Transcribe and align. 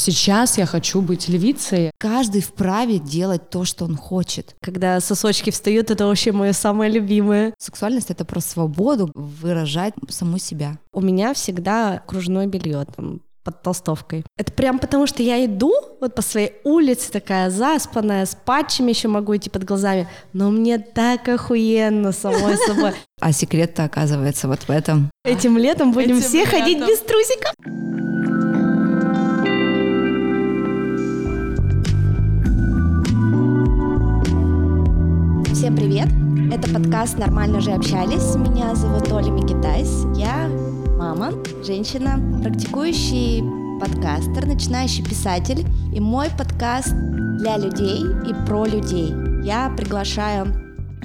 Сейчас 0.00 0.56
я 0.56 0.64
хочу 0.64 1.02
быть 1.02 1.28
львицей. 1.28 1.90
Каждый 1.98 2.40
вправе 2.40 2.98
делать 2.98 3.50
то, 3.50 3.66
что 3.66 3.84
он 3.84 3.96
хочет. 3.96 4.54
Когда 4.62 4.98
сосочки 4.98 5.50
встают, 5.50 5.90
это 5.90 6.06
вообще 6.06 6.32
мое 6.32 6.54
самое 6.54 6.90
любимое. 6.90 7.52
Сексуальность— 7.58 8.08
это 8.10 8.24
про 8.24 8.40
свободу 8.40 9.10
выражать 9.14 9.92
саму 10.08 10.38
себя. 10.38 10.78
У 10.94 11.02
меня 11.02 11.34
всегда 11.34 12.02
кружное 12.06 12.46
белье 12.46 12.86
там 12.96 13.20
под 13.44 13.60
толстовкой. 13.60 14.24
Это 14.38 14.50
прям 14.52 14.78
потому, 14.78 15.06
что 15.06 15.22
я 15.22 15.44
иду 15.44 15.74
вот 16.00 16.14
по 16.14 16.22
своей 16.22 16.52
улице 16.64 17.12
такая 17.12 17.50
заспанная, 17.50 18.24
с 18.24 18.34
патчами 18.34 18.92
еще 18.92 19.08
могу 19.08 19.36
идти 19.36 19.50
под 19.50 19.64
глазами, 19.64 20.08
но 20.32 20.50
мне 20.50 20.78
так 20.78 21.28
охуенно 21.28 22.12
самой 22.12 22.56
собой. 22.56 22.92
А 23.20 23.32
секрет-то 23.32 23.84
оказывается 23.84 24.48
вот 24.48 24.60
в 24.60 24.70
этом. 24.70 25.10
Этим 25.26 25.58
летом 25.58 25.92
будем 25.92 26.22
все 26.22 26.46
ходить 26.46 26.78
без 26.78 27.00
трусиков. 27.00 27.52
Всем 35.60 35.76
привет! 35.76 36.08
Это 36.50 36.72
подкаст 36.72 37.18
«Нормально 37.18 37.60
же 37.60 37.72
общались». 37.72 38.34
Меня 38.34 38.74
зовут 38.74 39.12
Оля 39.12 39.30
Микитайс. 39.30 40.06
Я 40.16 40.48
мама, 40.96 41.34
женщина, 41.62 42.18
практикующий 42.42 43.42
подкастер, 43.78 44.46
начинающий 44.46 45.04
писатель. 45.04 45.66
И 45.94 46.00
мой 46.00 46.28
подкаст 46.30 46.94
для 47.40 47.58
людей 47.58 47.98
и 48.26 48.46
про 48.46 48.64
людей. 48.64 49.12
Я 49.44 49.68
приглашаю 49.76 50.46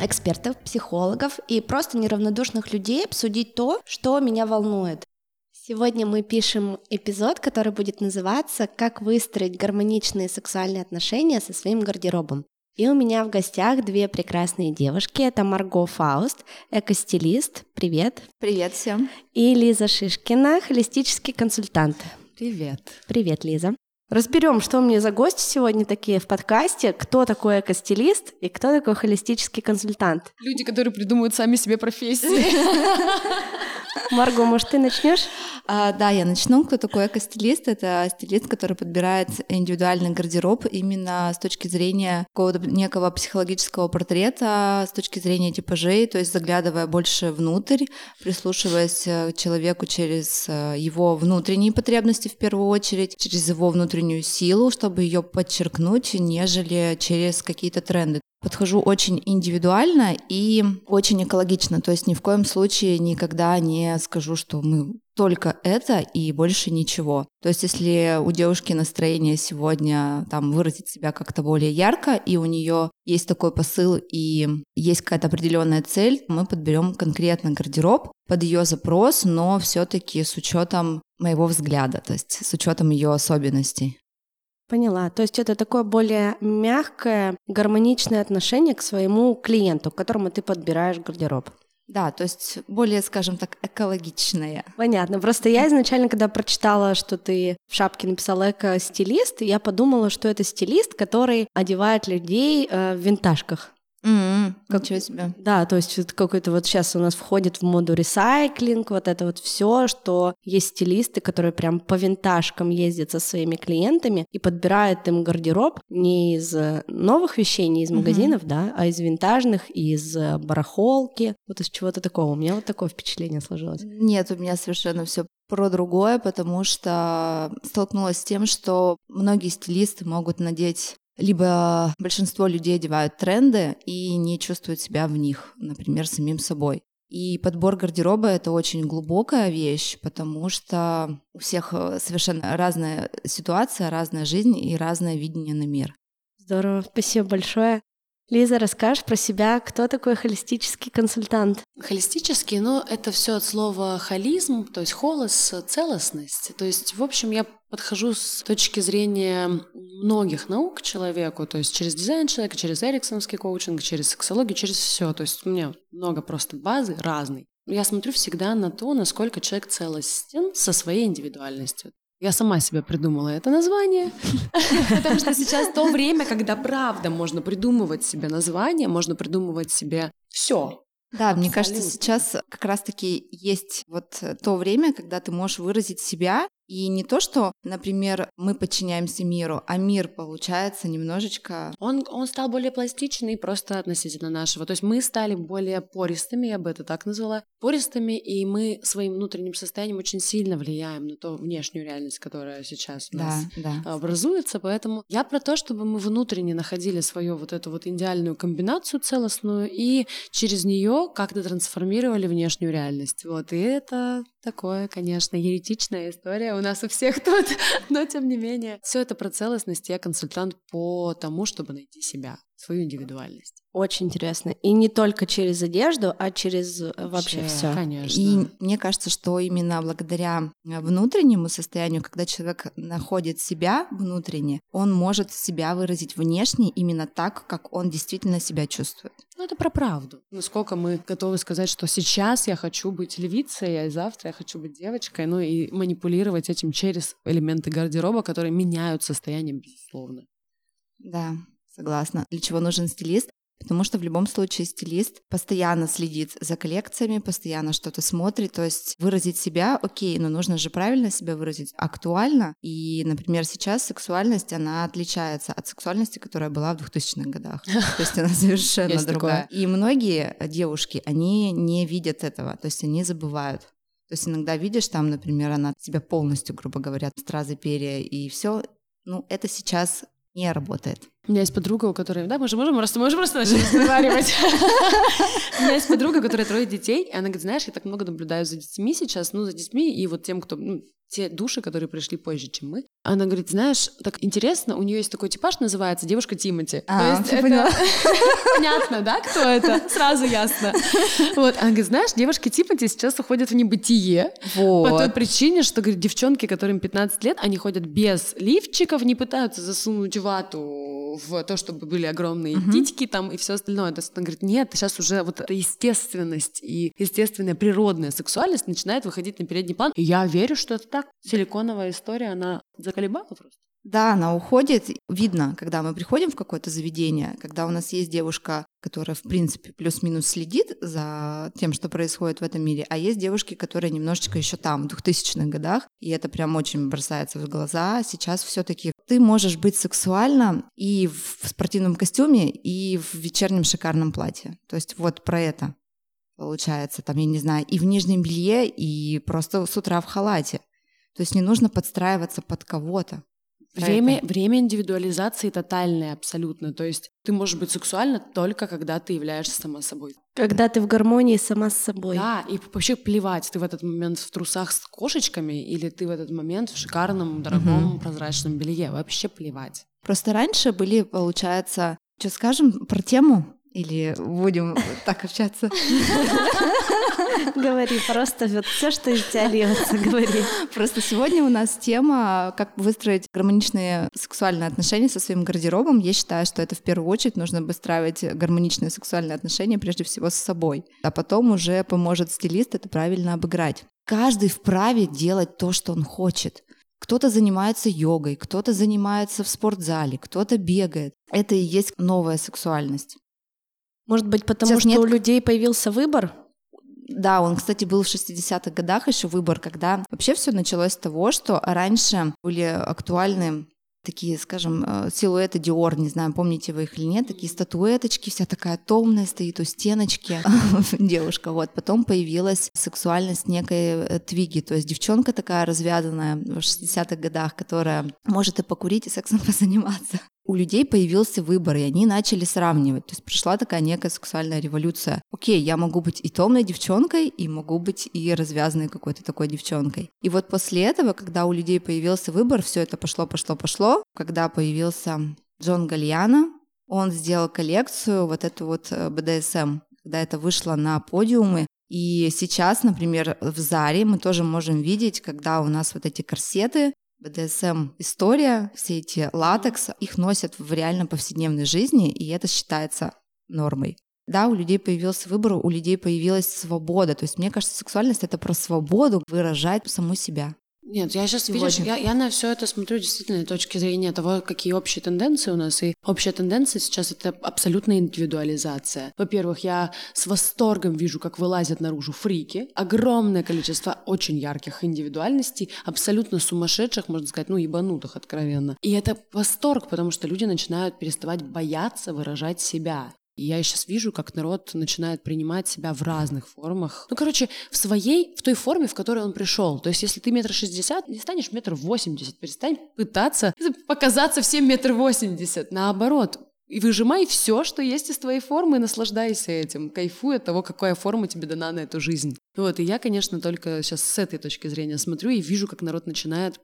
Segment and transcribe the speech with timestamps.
[0.01, 5.03] экспертов, психологов и просто неравнодушных людей обсудить то, что меня волнует.
[5.51, 12.45] Сегодня мы пишем эпизод, который будет называться «Как выстроить гармоничные сексуальные отношения со своим гардеробом».
[12.75, 15.21] И у меня в гостях две прекрасные девушки.
[15.21, 17.63] Это Марго Фауст, экостилист.
[17.73, 18.21] Привет.
[18.39, 19.09] Привет всем.
[19.33, 21.95] И Лиза Шишкина, холистический консультант.
[22.37, 22.81] Привет.
[23.07, 23.75] Привет, Лиза.
[24.09, 28.71] Разберем, что у меня за гости сегодня такие в подкасте, кто такой экостилист и кто
[28.71, 30.31] такой холистический консультант.
[30.41, 32.45] Люди, которые придумывают сами себе профессии.
[34.11, 35.27] Марго, может, ты начнешь?
[35.67, 36.63] А, да, я начну.
[36.63, 37.67] Кто такой эко-стилист?
[37.67, 44.91] Это стилист, который подбирает индивидуальный гардероб именно с точки зрения какого-то некого психологического портрета, с
[44.91, 47.85] точки зрения типажей, то есть заглядывая больше внутрь,
[48.21, 54.23] прислушиваясь э, к человеку через э, его внутренние потребности в первую очередь, через его внутреннюю
[54.23, 58.19] силу, чтобы ее подчеркнуть, нежели через какие-то тренды.
[58.45, 64.35] Подхожу очень индивидуально и очень экологично, то есть ни в коем случае никогда не скажу,
[64.35, 67.25] что мы только это и больше ничего.
[67.41, 72.45] То есть если у девушки настроение сегодня там выразить себя как-то более ярко, и у
[72.45, 78.63] нее есть такой посыл и есть какая-то определенная цель, мы подберем конкретно гардероб под ее
[78.63, 83.97] запрос, но все-таки с учетом моего взгляда, то есть с учетом ее особенностей.
[84.67, 85.09] Поняла.
[85.09, 90.97] То есть это такое более мягкое, гармоничное отношение к своему клиенту, к которому ты подбираешь
[90.99, 91.49] гардероб.
[91.87, 94.65] Да, то есть более, скажем так, экологичная.
[94.75, 95.19] Понятно.
[95.19, 100.43] Просто я изначально, когда прочитала, что ты в шапке написала эко-стилист, я подумала, что это
[100.43, 103.74] стилист, который одевает людей э, в винтажках.
[104.05, 105.33] М-м, Как- Ничего себе.
[105.37, 109.39] Да, то есть какой-то вот сейчас у нас входит в моду ресайклинг, вот это вот
[109.39, 115.23] все, что есть стилисты, которые прям по винтажкам ездят со своими клиентами и подбирают им
[115.23, 120.37] гардероб не из э, новых вещей, не из магазинов, да, а из винтажных, из э,
[120.37, 122.31] барахолки, вот из чего-то такого.
[122.31, 123.81] У меня вот такое впечатление сложилось.
[123.83, 130.05] Нет, у меня совершенно все про другое, потому что столкнулась с тем, что многие стилисты
[130.05, 136.39] могут надеть либо большинство людей одевают тренды и не чувствуют себя в них, например, самим
[136.39, 136.83] собой.
[137.09, 143.89] И подбор гардероба— это очень глубокая вещь, потому что у всех э, совершенно разная ситуация,
[143.89, 145.93] разная жизнь и разное видение на мир.
[146.39, 147.81] Здорово, спасибо большое.
[148.29, 151.63] Лиза, расскажешь про себя, кто такой холистический консультант?
[151.79, 156.51] Холистический, но это все от слова холизм, то есть холос, целостность.
[156.57, 161.93] То есть, в общем, я подхожу с точки зрения многих наук человеку, то есть через
[161.93, 165.13] дизайн человека, через эриксоновский коучинг, через сексологию, через все.
[165.13, 167.45] То есть у меня много просто базы разной.
[167.67, 171.91] Я смотрю всегда на то, насколько человек целостен со своей индивидуальностью.
[172.21, 174.11] Я сама себе придумала это название,
[174.89, 180.85] потому что сейчас то время, когда правда можно придумывать себе название, можно придумывать себе все.
[181.11, 182.03] Да, мне кажется, Абсолютно.
[182.03, 187.03] сейчас как раз-таки есть вот э, то время, когда ты можешь выразить себя, и не
[187.03, 191.73] то, что, например, мы подчиняемся миру, а мир, получается, немножечко...
[191.79, 194.65] Он, он стал более пластичный просто относительно нашего.
[194.65, 199.13] То есть мы стали более пористыми, я бы это так назвала, пористыми, и мы своим
[199.13, 203.81] внутренним состоянием очень сильно влияем на ту внешнюю реальность, которая сейчас у Да, нас да.
[203.85, 208.99] образуется, поэтому я про то, чтобы мы внутренне находили свою вот эту вот идеальную комбинацию
[208.99, 213.25] целостную и через нее как-то трансформировали внешнюю реальность.
[213.25, 217.45] Вот, и это такое, конечно, еретичная история у нас у всех тут,
[217.89, 218.79] но тем не менее.
[218.83, 223.61] Все это про целостность, я консультант по тому, чтобы найти себя, свою индивидуальность.
[223.73, 224.51] Очень интересно.
[224.61, 227.73] И не только через одежду, а через э, вообще все.
[227.73, 228.19] Конечно.
[228.19, 234.93] И мне кажется, что именно благодаря э, внутреннему состоянию, когда человек находит себя внутренне, он
[234.93, 239.13] может себя выразить внешне именно так, как он действительно себя чувствует.
[239.37, 240.21] Ну, это про правду.
[240.31, 244.79] Насколько мы готовы сказать, что сейчас я хочу быть львицей, а завтра я хочу быть
[244.79, 250.25] девочкой, ну и манипулировать этим через элементы гардероба, которые меняют состояние, безусловно.
[250.99, 251.35] Да,
[251.75, 252.25] согласна.
[252.31, 253.29] Для чего нужен стилист?
[253.59, 258.51] Потому что в любом случае стилист постоянно следит за коллекциями, постоянно что-то смотрит.
[258.51, 262.53] То есть выразить себя, окей, но нужно же правильно себя выразить, актуально.
[262.61, 267.63] И, например, сейчас сексуальность, она отличается от сексуальности, которая была в 2000-х годах.
[267.65, 269.47] То есть она совершенно другая.
[269.49, 273.61] И многие девушки, они не видят этого, то есть они забывают.
[274.07, 278.63] То есть иногда видишь там, например, она тебя полностью, грубо говоря, стразы перья и все.
[279.05, 280.03] Ну, это сейчас
[280.35, 281.09] не работает.
[281.27, 282.27] У меня есть подруга, у которой...
[282.27, 284.33] Да, мы же можем просто, можем просто начать разговаривать.
[285.59, 288.45] У меня есть подруга, которая трое детей, и она говорит, знаешь, я так много наблюдаю
[288.45, 290.55] за детьми сейчас, ну, за детьми и вот тем, кто...
[290.55, 292.83] Ну, те души, которые пришли позже, чем мы.
[293.03, 296.83] Она говорит, знаешь, так интересно, у нее есть такой типаж, называется девушка Тимати.
[296.87, 297.41] А, То есть это
[298.55, 299.87] понятно, да, кто это?
[299.89, 300.73] Сразу ясно.
[301.35, 304.89] Вот, она говорит, знаешь, девушки Тимати сейчас уходят в небытие вот.
[304.89, 309.61] по той причине, что, говорит, девчонки, которым 15 лет, они ходят без лифчиков, не пытаются
[309.61, 312.71] засунуть вату в то, чтобы были огромные uh-huh.
[312.71, 313.91] титики там и все остальное.
[313.91, 319.05] То есть она говорит, нет, сейчас уже вот эта естественность и естественная природная сексуальность начинает
[319.05, 319.91] выходить на передний план.
[319.95, 321.07] И я верю, что это так.
[321.21, 323.59] Силиконовая история, она заколебала просто.
[323.85, 324.89] Да, она уходит.
[325.07, 329.73] Видно, когда мы приходим в какое-то заведение, когда у нас есть девушка, которая, в принципе,
[329.73, 334.57] плюс-минус следит за тем, что происходит в этом мире, а есть девушки, которые немножечко еще
[334.57, 338.03] там, в 2000-х годах, и это прям очень бросается в глаза.
[338.03, 344.11] Сейчас все таки ты можешь быть сексуальна и в спортивном костюме, и в вечернем шикарном
[344.11, 344.59] платье.
[344.67, 345.73] То есть вот про это
[346.37, 350.59] получается, там, я не знаю, и в нижнем белье, и просто с утра в халате.
[351.15, 353.23] То есть не нужно подстраиваться под кого-то.
[353.75, 356.73] Время, время индивидуализации тотальное абсолютно.
[356.73, 360.15] То есть ты можешь быть сексуальна только когда ты являешься сама собой.
[360.35, 362.17] Когда ты в гармонии сама с собой.
[362.17, 366.09] Да, и вообще плевать, ты в этот момент в трусах с кошечками или ты в
[366.09, 367.99] этот момент в шикарном, дорогом, угу.
[367.99, 368.91] прозрачном белье.
[368.91, 369.85] Вообще плевать.
[370.03, 374.75] Просто раньше были, получается, что скажем про тему или будем
[375.05, 375.69] так общаться?
[377.55, 380.43] Говори, просто вот все, что из тебя льется, говори.
[380.73, 385.99] Просто сегодня у нас тема, как выстроить гармоничные сексуальные отношения со своим гардеробом.
[385.99, 390.35] Я считаю, что это в первую очередь нужно выстраивать гармоничные сексуальные отношения прежде всего с
[390.35, 390.85] собой.
[391.03, 393.83] А потом уже поможет стилист это правильно обыграть.
[394.05, 396.63] Каждый вправе делать то, что он хочет.
[396.99, 401.13] Кто-то занимается йогой, кто-то занимается в спортзале, кто-то бегает.
[401.31, 403.17] Это и есть новая сексуальность.
[404.07, 404.99] Может быть, потому Сейчас что нет...
[404.99, 406.33] у людей появился выбор?
[407.07, 411.31] Да, он, кстати, был в 60-х годах еще выбор, когда вообще все началось с того,
[411.31, 413.67] что раньше были актуальны
[414.05, 418.45] такие, скажем, э, силуэты Диор, не знаю, помните вы их или нет, такие статуэточки, вся
[418.45, 420.39] такая томная стоит у стеночки
[420.99, 421.51] девушка.
[421.51, 427.55] Вот потом появилась сексуальность некой э, Твиги, то есть девчонка такая развязанная в 60-х годах,
[427.55, 433.07] которая может и покурить, и сексом позаниматься у людей появился выбор, и они начали сравнивать.
[433.07, 435.21] То есть пришла такая некая сексуальная революция.
[435.31, 440.11] Окей, я могу быть и томной девчонкой, и могу быть и развязанной какой-то такой девчонкой.
[440.21, 444.03] И вот после этого, когда у людей появился выбор, все это пошло, пошло, пошло.
[444.15, 445.19] Когда появился
[445.61, 446.51] Джон Гальяна,
[446.87, 451.65] он сделал коллекцию вот эту вот BDSM, э, когда это вышло на подиумы.
[451.89, 456.93] И сейчас, например, в Заре мы тоже можем видеть, когда у нас вот эти корсеты,
[457.25, 463.13] БДСМ история, все эти латекс, их носят в реально повседневной жизни, и это считается
[463.47, 463.97] нормой.
[464.27, 467.15] Да, у людей появился выбор, у людей появилась свобода.
[467.15, 470.55] То есть, мне кажется, сексуальность это про свободу выражать саму себя.
[470.85, 474.39] Нет, я сейчас, видишь, я, я на все это смотрю действительно с точки зрения того,
[474.41, 475.81] какие общие тенденции у нас.
[475.81, 479.11] И общая тенденция сейчас это абсолютная индивидуализация.
[479.17, 482.69] Во-первых, я с восторгом вижу, как вылазят наружу фрики.
[482.75, 488.77] Огромное количество очень ярких индивидуальностей, абсолютно сумасшедших, можно сказать, ну, ебанутых откровенно.
[488.81, 493.11] И это восторг, потому что люди начинают переставать бояться выражать себя.
[493.35, 497.07] Я сейчас вижу, как народ начинает принимать себя в разных формах.
[497.09, 499.79] Ну, короче, в своей, в той форме, в которой он пришел.
[499.79, 502.39] То есть, если ты метр шестьдесят, не станешь метр восемьдесят.
[502.39, 503.53] Перестань пытаться
[503.87, 505.71] показаться всем метр восемьдесят.
[505.71, 509.89] Наоборот, и выжимай все, что есть из твоей формы, и наслаждайся этим.
[509.89, 512.37] Кайфуй от того, какая форма тебе дана на эту жизнь.
[512.55, 516.07] Вот, и я, конечно, только сейчас с этой точки зрения смотрю и вижу, как народ
[516.07, 516.59] начинает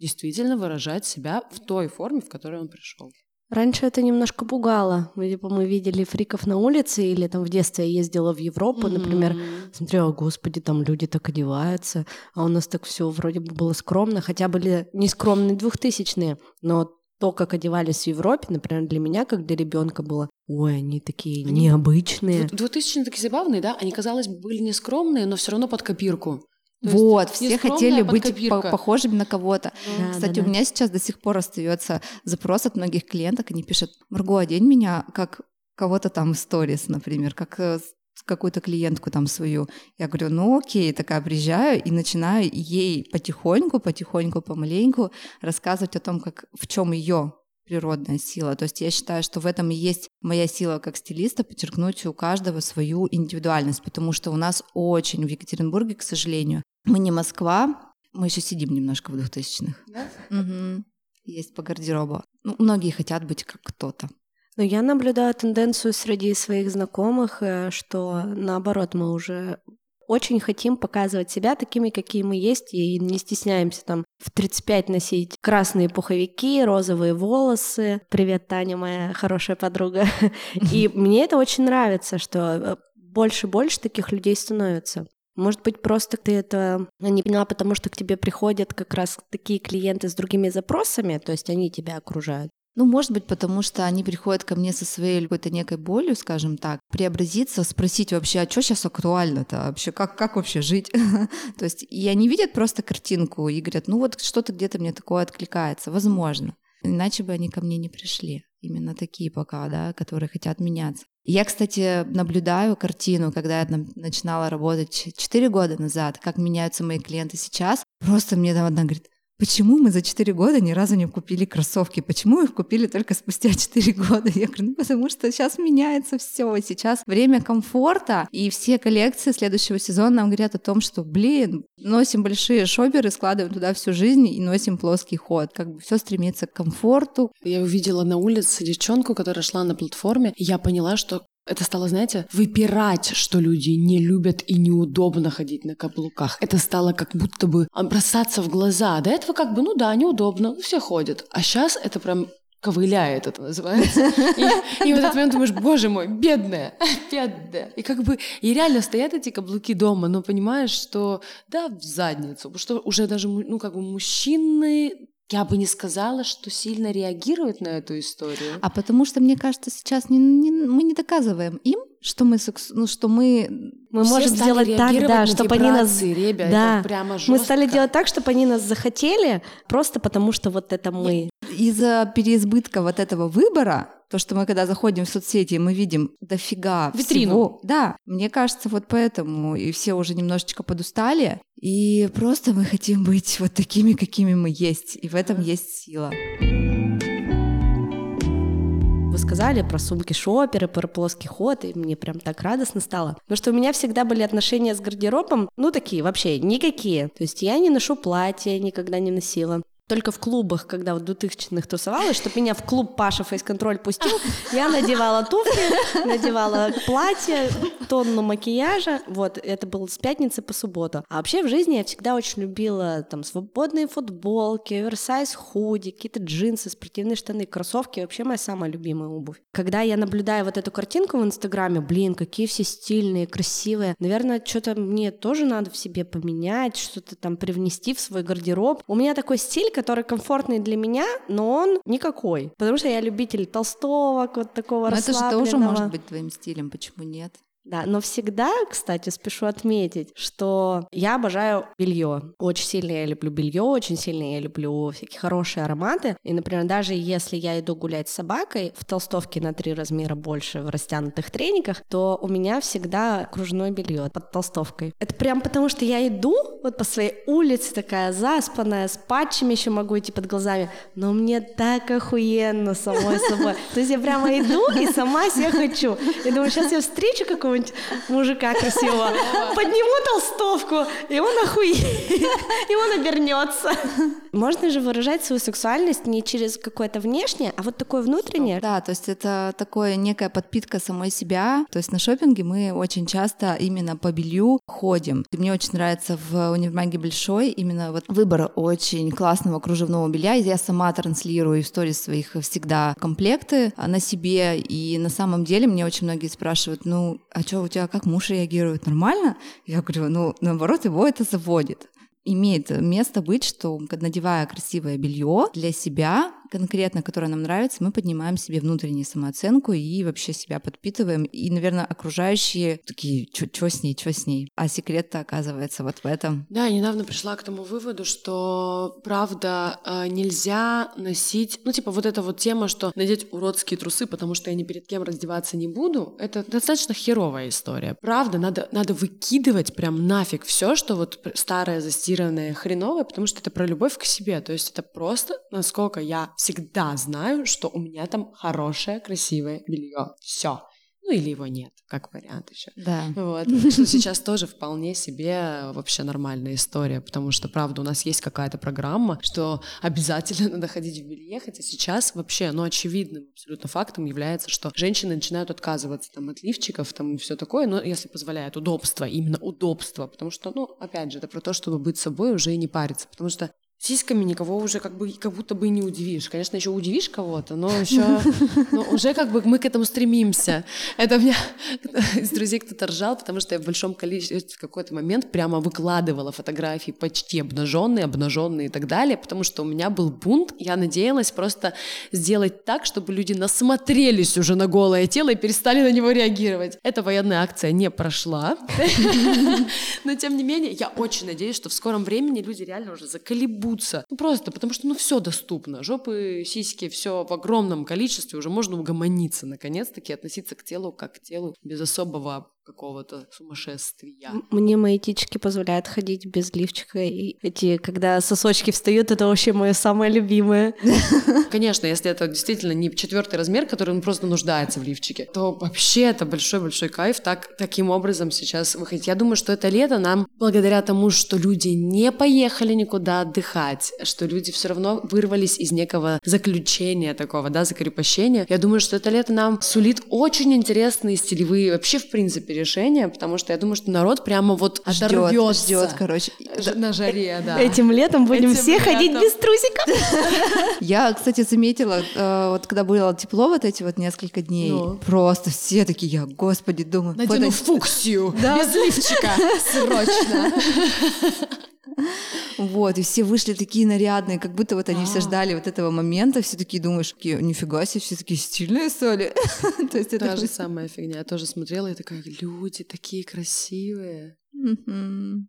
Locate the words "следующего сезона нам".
129.32-130.26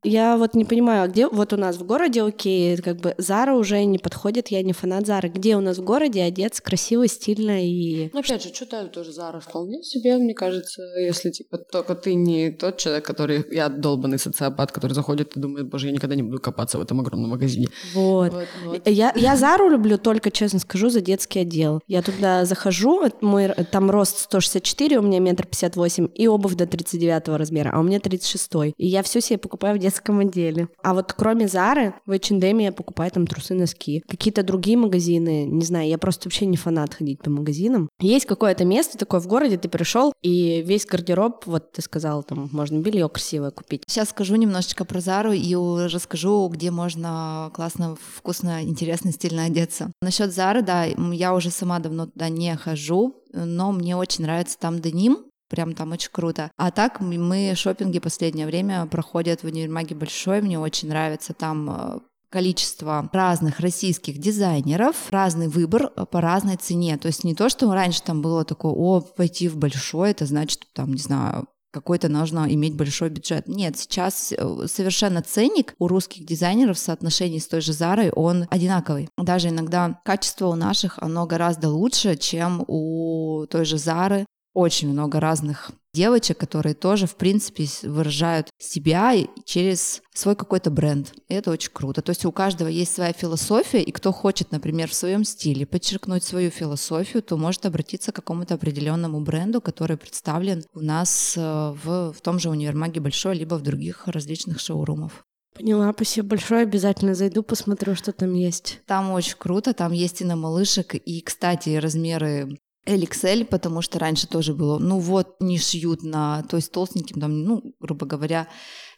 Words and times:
Я 0.04 0.38
вот 0.38 0.54
не 0.54 0.66
понимаю, 0.66 1.04
а 1.04 1.08
где 1.08 1.28
вот 1.28 1.54
у 1.54 1.58
нас 1.58 1.78
в 1.78 1.86
городе, 1.86 2.24
окей, 2.24 2.78
как 2.78 2.98
бы 2.98 3.16
Зара 3.18 3.54
уже 3.54 3.84
не 3.86 3.98
подходит, 3.98 4.50
я 4.50 4.62
не 4.64 4.74
фанат 4.74 5.06
Зары. 5.06 5.30
Где 5.30 5.56
у 5.56 5.62
нас 5.62 5.78
в 5.78 5.84
городе 5.84 6.24
одеться 6.24 6.62
красиво, 6.62 7.08
стильно 7.08 7.66
и... 7.66 8.10
Ну, 8.14 8.20
опять 8.20 8.44
же, 8.44 8.54
что-то 8.54 8.88
тоже 8.88 9.12
Зара 9.12 9.40
вполне 9.40 9.82
себе, 9.84 10.18
мне 10.18 10.34
кажется, 10.34 10.84
если, 11.00 11.32
типа, 11.32 11.58
только 11.58 11.96
ты 11.96 12.16
не 12.16 12.52
тот 12.52 12.78
человек, 12.78 13.06
который... 13.06 13.46
Я 13.52 13.70
долбанный 13.70 14.20
социопат, 14.20 14.72
который 14.72 14.94
заходит 14.94 15.36
и 15.36 15.40
думает, 15.40 15.70
боже, 15.70 15.88
я 15.88 15.94
никогда 15.94 16.16
не 16.16 16.24
буду 16.24 16.40
копаться 16.40 16.78
в 16.78 16.82
этом 16.82 17.00
огромном 17.00 17.32
магазине. 17.32 17.68
Вот. 17.94 18.34
вот, 18.34 18.48
вот. 18.66 18.88
Я, 18.88 19.14
я 19.16 19.36
Зару 19.36 19.70
люблю 19.70 19.98
только, 19.98 20.32
честно 20.32 20.60
скажу, 20.60 20.90
за 20.90 21.02
детский 21.02 21.40
отдел. 21.40 21.82
Я 21.88 22.02
туда 22.02 22.46
захожу, 22.46 23.04
мой, 23.22 23.50
там 23.72 23.90
рост 23.90 24.20
164, 24.20 25.00
у 25.00 25.02
меня 25.02 25.20
метр 25.20 25.46
пятьдесят 25.46 25.76
восемь, 25.76 26.08
и 26.14 26.28
обувь 26.28 26.56
до 26.56 26.66
39 26.66 27.28
размера, 27.30 27.72
а 27.74 27.80
у 27.80 27.84
меня 27.84 28.00
36. 28.00 28.48
И 28.78 28.88
я 28.88 28.97
все 29.04 29.22
себе 29.22 29.38
покупаю 29.38 29.76
в 29.78 29.80
детском 29.80 30.20
отделе. 30.20 30.70
А 30.84 30.94
вот 30.94 31.14
кроме 31.14 31.48
Зары, 31.48 31.94
в 32.06 32.12
H&M 32.12 32.58
я 32.60 32.72
покупаю 32.72 33.12
там 33.12 33.28
трусы, 33.28 33.54
носки. 33.54 34.04
Какие-то 34.08 34.44
другие 34.44 34.78
магазины, 34.78 35.46
не 35.46 35.66
знаю, 35.66 35.88
я 35.88 35.98
просто 35.98 36.28
вообще 36.28 36.46
не 36.46 36.58
фанат 36.58 36.94
ходить 36.94 37.22
по 37.22 37.30
магазинам. 37.30 37.90
Есть 38.00 38.26
какое-то 38.26 38.66
место 38.66 38.98
такое 38.98 39.20
в 39.20 39.28
городе, 39.28 39.58
ты 39.58 39.70
пришел, 39.70 40.14
и 40.22 40.62
весь 40.62 40.86
гардероб, 40.86 41.46
вот 41.46 41.72
ты 41.74 41.82
сказал, 41.82 42.24
там 42.24 42.50
можно 42.52 42.80
белье 42.80 43.10
красивое 43.10 43.52
купить. 43.52 43.84
Сейчас 43.88 44.10
скажу 44.10 44.36
немножечко 44.36 44.86
про 44.86 45.00
Зару 45.00 45.32
и 45.32 45.56
расскажу, 45.56 46.48
где 46.50 46.72
можно 46.72 47.52
классно, 47.54 47.98
вкусно, 48.16 48.64
интересно, 48.64 49.12
стильно 49.12 49.46
одеться. 49.46 49.92
Насчет 50.02 50.34
Зары, 50.34 50.62
да, 50.62 50.86
я 50.86 51.34
уже 51.34 51.50
сама 51.50 51.80
давно 51.80 52.08
туда 52.08 52.30
не 52.30 52.56
хожу, 52.56 53.16
но 53.34 53.72
мне 53.72 53.96
очень 53.96 54.24
нравится 54.24 54.58
там 54.58 54.80
деним, 54.80 55.27
Прям 55.50 55.74
там 55.74 55.92
очень 55.92 56.12
круто. 56.12 56.52
А 56.58 56.72
так 56.72 57.00
мы 57.00 57.54
шопинги 57.56 58.00
последнее 58.00 58.46
время 58.46 58.86
проходят 58.86 59.42
в 59.42 59.46
универмаге 59.46 59.96
большой. 59.96 60.42
Мне 60.42 60.60
очень 60.60 60.90
нравится 60.90 61.34
там 61.34 61.70
э, 61.70 62.00
количество 62.30 63.10
разных 63.14 63.60
российских 63.60 64.18
дизайнеров, 64.18 64.96
разный 65.10 65.48
выбор 65.48 65.92
э, 65.96 66.06
по 66.06 66.22
разной 66.22 66.58
цене. 66.58 66.98
То 66.98 67.08
есть 67.08 67.24
не 67.24 67.34
то, 67.34 67.50
что 67.50 67.74
раньше 67.74 68.04
там 68.04 68.22
было 68.22 68.44
такое, 68.44 68.74
о, 68.74 69.02
пойти 69.02 69.48
в 69.48 69.58
большой, 69.58 70.12
это 70.12 70.26
значит, 70.26 70.68
там, 70.74 70.92
не 70.94 71.00
знаю, 71.00 71.48
какой-то 71.72 72.10
нужно 72.10 72.48
иметь 72.50 72.76
большой 72.76 73.10
бюджет. 73.10 73.48
Нет, 73.48 73.78
сейчас 73.78 74.34
э, 74.34 74.68
совершенно 74.68 75.22
ценник 75.22 75.76
у 75.80 75.88
русских 75.88 76.26
дизайнеров 76.26 76.78
в 76.78 76.80
соотношении 76.80 77.40
с 77.40 77.48
той 77.48 77.62
же 77.62 77.74
Зарой, 77.74 78.10
он 78.10 78.48
одинаковый. 78.50 79.10
Даже 79.18 79.50
иногда 79.50 80.00
качество 80.04 80.48
у 80.48 80.56
наших, 80.56 80.98
оно 81.00 81.26
гораздо 81.26 81.70
лучше, 81.70 82.16
чем 82.16 82.64
у 82.68 83.46
той 83.50 83.66
же 83.66 83.78
Зары 83.78 84.26
очень 84.58 84.90
много 84.90 85.20
разных 85.20 85.70
девочек, 85.94 86.40
которые 86.40 86.74
тоже, 86.74 87.06
в 87.06 87.16
принципе, 87.16 87.68
выражают 87.84 88.50
себя 88.58 89.14
через 89.46 90.02
свой 90.16 90.36
какой-то 90.36 90.72
бренд. 90.72 91.14
И 91.30 91.36
это 91.36 91.52
очень 91.52 91.70
круто. 91.72 92.02
То 92.02 92.10
есть 92.10 92.26
у 92.26 92.32
каждого 92.32 92.68
есть 92.68 92.96
своя 92.96 93.14
философия, 93.14 93.84
и 93.84 93.92
кто 93.92 94.12
хочет, 94.12 94.52
например, 94.52 94.90
в 94.90 94.96
своем 94.96 95.26
стиле 95.26 95.68
подчеркнуть 95.68 96.24
свою 96.24 96.50
философию, 96.50 97.22
то 97.22 97.38
может 97.38 97.68
обратиться 97.68 98.12
к 98.12 98.16
какому-то 98.16 98.56
определенному 98.56 99.22
бренду, 99.22 99.62
который 99.62 99.96
представлен 99.96 100.64
у 100.74 100.82
нас 100.82 101.36
э, 101.38 101.42
в, 101.84 102.14
в 102.14 102.22
том 102.22 102.40
же 102.40 102.50
универмаге 102.50 103.00
большой, 103.00 103.36
либо 103.36 103.56
в 103.56 103.62
других 103.62 104.08
различных 104.08 104.60
шоурумов. 104.60 105.24
Поняла, 105.54 105.94
спасибо 105.94 106.30
большое. 106.30 106.64
Обязательно 106.64 107.14
зайду, 107.14 107.44
посмотрю, 107.44 107.96
что 107.96 108.12
там 108.12 108.34
есть. 108.34 108.82
Там 108.88 109.12
очень 109.12 109.38
круто, 109.38 109.74
там 109.74 109.92
есть 109.92 110.22
и 110.22 110.26
на 110.26 110.36
малышек, 110.36 110.96
и, 110.96 111.22
кстати, 111.22 111.76
размеры 111.78 112.58
LXL, 112.88 113.46
потому 113.46 113.82
что 113.82 114.00
раньше 114.00 114.28
тоже 114.28 114.54
было, 114.54 114.80
ну 114.80 115.00
вот, 115.00 115.36
не 115.40 115.58
шьют 115.58 116.04
на, 116.04 116.44
то 116.44 116.56
есть 116.56 116.72
толстеньким, 116.72 117.20
там, 117.22 117.44
ну, 117.44 117.76
грубо 117.80 118.06
говоря, 118.06 118.48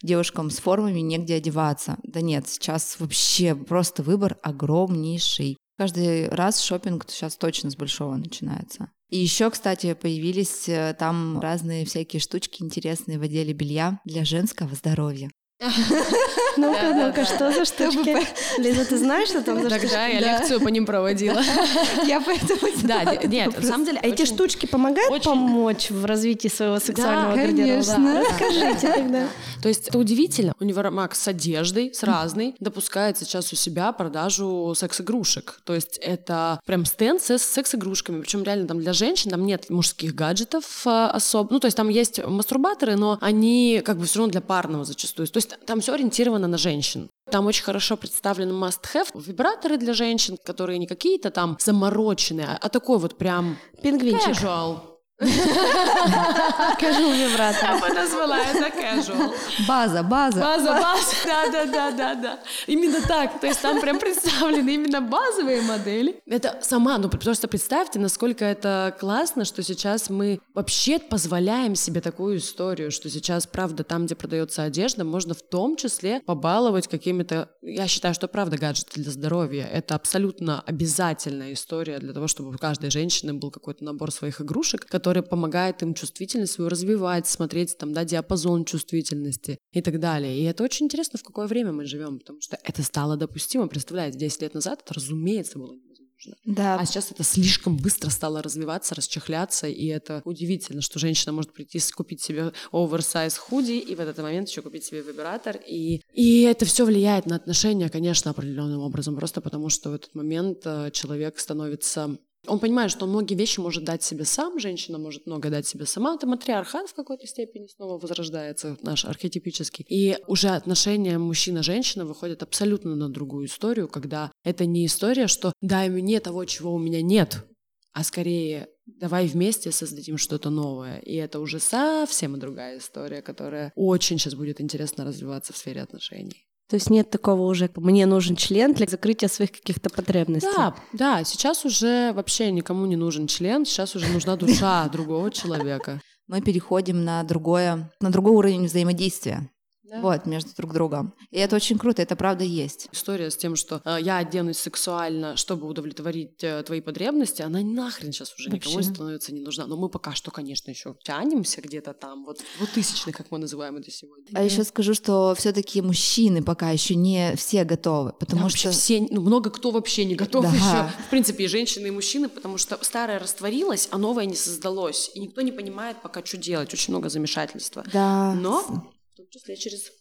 девушкам 0.02 0.50
с 0.50 0.60
формами 0.60 1.00
негде 1.00 1.36
одеваться. 1.36 1.98
Да 2.04 2.22
нет, 2.22 2.48
сейчас 2.48 3.00
вообще 3.00 3.56
просто 3.56 4.04
выбор 4.04 4.38
огромнейший. 4.44 5.58
Каждый 5.78 6.30
раз 6.30 6.62
шопинг 6.62 7.06
сейчас 7.08 7.38
точно 7.38 7.72
с 7.72 7.76
большого 7.76 8.16
начинается. 8.16 8.92
И 9.10 9.18
еще, 9.18 9.50
кстати, 9.50 9.94
появились 9.94 10.70
э, 10.70 10.96
там 10.98 11.40
разные 11.40 11.86
всякие 11.86 12.20
штучки 12.20 12.62
интересные 12.62 13.18
в 13.18 13.24
отделе 13.24 13.54
белья 13.54 14.00
для 14.06 14.24
женского 14.24 14.76
здоровья. 14.76 15.32
Ну-ка, 15.60 16.94
ну-ка, 16.94 17.26
что 17.26 17.52
за 17.52 17.66
штучки? 17.66 18.16
Лиза, 18.62 18.86
ты 18.86 18.98
знаешь, 18.98 19.28
что 19.28 19.42
там 19.42 19.62
за 19.62 19.70
штучки? 19.70 19.88
Тогда 19.88 20.08
я 20.08 20.20
лекцию 20.20 20.62
по 20.62 20.70
ним 20.70 20.86
проводила. 20.86 21.42
Я 22.08 22.22
поэтому... 22.22 22.60
Да, 22.84 23.16
нет, 23.26 23.58
на 23.58 23.68
самом 23.68 23.86
деле... 23.86 24.00
А 24.02 24.08
эти 24.08 24.26
штучки 24.26 24.66
помогают 24.66 25.24
помочь 25.24 25.90
в 25.90 26.06
развитии 26.06 26.48
своего 26.48 26.80
сексуального 26.80 27.36
гардероба? 27.36 27.84
конечно. 27.84 28.22
Расскажите 28.22 28.88
тогда. 28.88 29.28
То 29.62 29.68
есть 29.68 29.90
это 29.90 29.98
удивительно. 29.98 30.54
Универмаг 30.60 31.14
с 31.14 31.28
одеждой, 31.28 31.94
с 31.94 32.04
разной, 32.04 32.56
допускает 32.60 33.18
сейчас 33.18 33.52
у 33.52 33.56
себя 33.56 33.92
продажу 33.92 34.74
секс-игрушек. 34.76 35.60
То 35.66 35.76
есть 35.76 35.98
это 35.98 36.62
прям 36.66 36.86
стенд 36.86 37.22
с 37.22 37.38
секс-игрушками. 37.38 38.22
Причем 38.22 38.44
реально 38.44 38.68
там 38.68 38.80
для 38.80 38.94
женщин 38.94 39.32
там 39.32 39.46
нет 39.46 39.70
мужских 39.70 40.16
гаджетов 40.16 40.64
а, 40.86 41.12
особо. 41.12 41.52
Ну, 41.52 41.60
то 41.60 41.68
есть 41.68 41.76
там 41.76 41.90
есть 41.90 42.26
мастурбаторы, 42.26 42.96
но 42.96 43.18
они 43.20 43.82
как 43.84 43.98
бы 43.98 44.06
все 44.06 44.20
равно 44.20 44.32
для 44.32 44.42
парного 44.42 44.86
зачастую. 44.86 45.28
То 45.28 45.38
есть 45.38 45.49
там 45.66 45.82
все 45.82 45.94
ориентировано 45.94 46.48
на 46.48 46.58
женщин. 46.58 47.10
Там 47.32 47.46
очень 47.48 47.64
хорошо 47.64 47.96
представлены 47.98 48.52
must-have 48.54 49.10
вибраторы 49.14 49.78
для 49.78 49.94
женщин, 49.94 50.38
которые 50.44 50.80
не 50.80 50.88
какие-то 50.88 51.30
там 51.32 51.58
замороченные, 51.60 52.48
а- 52.48 52.58
а 52.62 52.70
такой 52.70 52.98
вот 53.00 53.18
прям 53.18 53.58
Пингвинчик. 53.84 54.30
casual. 54.30 54.80
Покажу 55.20 57.12
вибратор. 57.12 57.72
Я 57.72 57.78
бы 57.80 57.90
назвала 57.90 58.40
это 58.40 58.70
casual. 58.70 59.34
База, 59.68 60.02
база. 60.02 60.40
База, 60.40 60.74
база, 60.74 61.16
да, 61.26 61.52
да, 61.52 61.66
да, 61.66 61.92
да, 61.92 62.16
да. 62.16 62.40
Именно 62.68 63.02
так. 63.02 63.40
То 63.42 63.48
есть 63.48 63.62
там 63.62 63.82
прям 63.82 64.00
представлены 64.00 64.70
именно 64.76 65.02
базовые 65.02 65.62
модели. 65.62 66.22
Это 66.26 66.60
сама, 66.62 66.98
ну 66.98 67.10
просто 67.10 67.50
представьте, 67.50 68.00
насколько 68.00 68.46
это 68.46 68.96
классно, 68.98 69.44
что 69.44 69.62
сейчас 69.62 70.10
мы 70.10 70.40
вообще 70.54 71.00
позволяем 71.00 71.76
себе 71.76 72.00
такую 72.00 72.38
историю, 72.38 72.90
что 72.90 73.10
сейчас, 73.10 73.46
правда, 73.46 73.84
там, 73.84 74.06
где 74.06 74.16
продается 74.16 74.64
одежда, 74.64 75.04
можно 75.04 75.34
в 75.34 75.42
том 75.42 75.76
числе 75.76 76.22
побаловать 76.22 76.88
какими-то... 76.88 77.50
Я 77.62 77.88
считаю, 77.88 78.14
что 78.14 78.30
правда 78.30 78.58
гаджеты 78.58 79.02
для 79.02 79.12
здоровья. 79.12 79.66
Это 79.66 79.96
абсолютно 79.96 80.62
обязательная 80.66 81.52
история 81.54 82.00
для 82.00 82.14
того, 82.14 82.28
чтобы 82.28 82.56
у 82.56 82.58
каждой 82.58 82.90
женщины 82.90 83.34
был 83.34 83.52
какой-то 83.52 83.84
набор 83.84 84.12
своих 84.12 84.40
игрушек, 84.40 84.86
который 85.10 85.24
помогает 85.24 85.82
им 85.82 85.96
чувствительность 85.96 86.54
свою 86.54 86.70
развивать, 86.70 87.28
смотреть 87.28 87.76
там, 87.80 87.94
да, 87.94 88.06
диапазон 88.06 88.64
чувствительности 88.64 89.58
и 89.72 89.82
так 89.82 90.00
далее. 90.00 90.40
И 90.40 90.44
это 90.44 90.64
очень 90.64 90.86
интересно, 90.86 91.18
в 91.18 91.24
какое 91.24 91.48
время 91.48 91.72
мы 91.72 91.86
живем, 91.86 92.20
потому 92.20 92.42
что 92.42 92.60
это 92.64 92.84
стало 92.84 93.18
допустимо. 93.18 93.68
Представляете, 93.68 94.20
10 94.20 94.42
лет 94.44 94.54
назад 94.54 94.84
это, 94.86 94.94
разумеется, 94.94 95.58
было 95.58 95.74
невозможно. 95.74 96.36
Да, 96.46 96.76
А 96.76 96.86
сейчас 96.86 97.10
это 97.12 97.24
слишком 97.24 97.78
быстро 97.78 98.12
стало 98.12 98.44
развиваться, 98.44 98.94
расчехляться, 98.94 99.68
и 99.68 99.88
это 99.88 100.22
удивительно, 100.26 100.82
что 100.82 101.00
женщина 101.00 101.32
может 101.34 101.54
прийти 101.54 101.80
купить 101.96 102.22
себе 102.22 102.52
оверсайз 102.72 103.36
худи 103.36 103.80
и 103.80 103.96
в 103.96 104.00
этот 104.00 104.20
момент 104.20 104.48
еще 104.48 104.62
купить 104.62 104.84
себе 104.84 105.02
вибратор. 105.02 105.58
И, 105.68 106.04
и 106.14 106.42
это 106.42 106.66
все 106.66 106.86
влияет 106.86 107.26
на 107.26 107.38
отношения, 107.38 107.90
конечно, 107.90 108.30
определенным 108.30 108.82
образом, 108.82 109.16
просто 109.16 109.42
потому 109.42 109.70
что 109.70 109.90
в 109.90 109.94
этот 109.96 110.14
момент 110.14 110.60
э, 110.66 110.92
человек 110.92 111.40
становится 111.40 112.20
он 112.48 112.60
понимает, 112.60 112.92
что 112.92 113.06
он 113.06 113.12
многие 113.12 113.36
вещи 113.36 113.60
может 113.60 113.84
дать 113.84 114.04
себе 114.04 114.26
сам, 114.26 114.60
женщина 114.60 114.98
может 114.98 115.26
много 115.26 115.50
дать 115.50 115.68
себе 115.68 115.86
сама. 115.86 116.16
Это 116.16 116.28
матриархат 116.28 116.90
в 116.90 116.94
какой-то 116.94 117.28
степени 117.28 117.68
снова 117.68 118.00
возрождается, 118.00 118.78
наш 118.82 119.06
архетипический. 119.06 119.86
И 119.88 120.18
уже 120.28 120.50
отношения 120.50 121.18
мужчина-женщина 121.18 122.06
выходят 122.06 122.44
абсолютно 122.44 122.96
на 122.96 123.10
другую 123.10 123.48
историю, 123.48 123.88
когда 123.88 124.32
это 124.44 124.66
не 124.66 124.86
история, 124.86 125.28
что 125.28 125.54
дай 125.62 125.90
мне 125.90 126.20
того, 126.20 126.46
чего 126.46 126.74
у 126.74 126.80
меня 126.80 127.02
нет, 127.02 127.46
а 127.92 128.04
скорее 128.04 128.70
давай 128.86 129.28
вместе 129.28 129.72
создадим 129.72 130.18
что-то 130.18 130.50
новое. 130.50 131.00
И 131.00 131.16
это 131.16 131.40
уже 131.40 131.60
совсем 131.60 132.40
другая 132.40 132.80
история, 132.80 133.22
которая 133.22 133.72
очень 133.76 134.18
сейчас 134.18 134.36
будет 134.36 134.62
интересно 134.62 135.06
развиваться 135.06 135.54
в 135.54 135.58
сфере 135.58 135.82
отношений. 135.82 136.49
То 136.70 136.76
есть 136.76 136.92
нет 136.92 137.10
такого 137.10 137.48
уже, 137.48 137.70
мне 137.76 138.06
нужен 138.06 138.36
член 138.36 138.74
для 138.74 138.86
закрытия 138.86 139.28
своих 139.28 139.52
каких-то 139.52 139.90
потребностей. 139.90 140.50
Да, 140.56 140.76
да, 140.94 141.24
сейчас 141.24 141.66
уже 141.66 142.14
вообще 142.14 142.52
никому 142.52 142.86
не 142.86 142.96
нужен 142.96 143.26
член, 143.26 143.66
сейчас 143.66 143.96
уже 143.96 144.08
нужна 144.08 144.36
душа 144.36 144.88
другого 144.90 145.32
человека. 145.32 146.00
мы 146.28 146.42
переходим 146.42 147.04
на 147.04 147.24
другое, 147.24 147.92
на 148.00 148.12
другой 148.12 148.34
уровень 148.34 148.66
взаимодействия. 148.66 149.50
Да. 149.90 150.02
Вот, 150.02 150.26
между 150.26 150.54
друг 150.56 150.74
другом. 150.74 151.14
И 151.32 151.40
это 151.40 151.56
очень 151.56 151.78
круто, 151.78 152.02
это 152.02 152.16
правда 152.16 152.44
есть. 152.44 152.88
История 152.92 153.32
с 153.32 153.38
тем, 153.38 153.56
что 153.56 153.82
э, 153.86 153.98
я 154.02 154.18
оденусь 154.18 154.58
сексуально, 154.60 155.36
чтобы 155.36 155.68
удовлетворить 155.68 156.44
э, 156.44 156.62
твои 156.64 156.80
потребности, 156.82 157.42
она 157.42 157.62
нахрен 157.62 158.12
сейчас 158.12 158.34
уже 158.36 158.50
никому 158.50 158.76
Вообще. 158.76 158.94
становится 158.94 159.34
не 159.34 159.42
нужна. 159.42 159.66
Но 159.66 159.78
мы 159.78 159.90
пока 159.90 160.14
что, 160.14 160.32
конечно, 160.32 160.70
еще 160.70 160.96
тянемся 161.04 161.62
где-то 161.62 161.94
там, 161.94 162.26
вот 162.26 162.40
вот 162.60 162.70
тысячный, 162.72 163.14
как 163.14 163.32
мы 163.32 163.40
называем 163.40 163.78
это 163.78 163.90
сегодня. 163.92 164.26
А 164.34 164.44
еще 164.44 164.64
скажу, 164.64 164.94
что 164.94 165.34
все-таки 165.38 165.82
мужчины 165.82 166.44
пока 166.44 166.70
еще 166.70 166.96
не 166.96 167.36
все 167.36 167.64
готовы, 167.64 168.14
потому 168.14 168.44
Да, 168.44 168.50
что 168.50 168.68
вообще 168.68 168.80
все, 168.80 169.08
ну, 169.10 169.22
много 169.22 169.50
кто 169.50 169.72
вообще 169.72 170.06
не 170.06 170.16
готов 170.16 170.44
Да. 170.44 170.50
еще. 170.52 170.92
В 171.08 171.10
принципе, 171.10 171.46
и 171.46 171.48
женщины, 171.48 171.88
и 171.88 171.92
мужчины, 171.92 172.30
потому 172.30 172.58
что 172.58 172.78
старое 172.84 173.18
растворилось, 173.20 173.88
а 173.92 173.98
новое 173.98 174.26
не 174.26 174.36
создалось. 174.36 175.12
И 175.16 175.20
никто 175.20 175.42
не 175.42 175.52
понимает 175.52 175.98
пока, 176.02 176.24
что 176.24 176.38
делать. 176.38 176.74
Очень 176.74 176.94
много 176.94 177.10
замешательства. 177.10 177.84
да, 177.92 178.34
Но 178.36 178.92
числе 179.30 179.56
через 179.56 179.92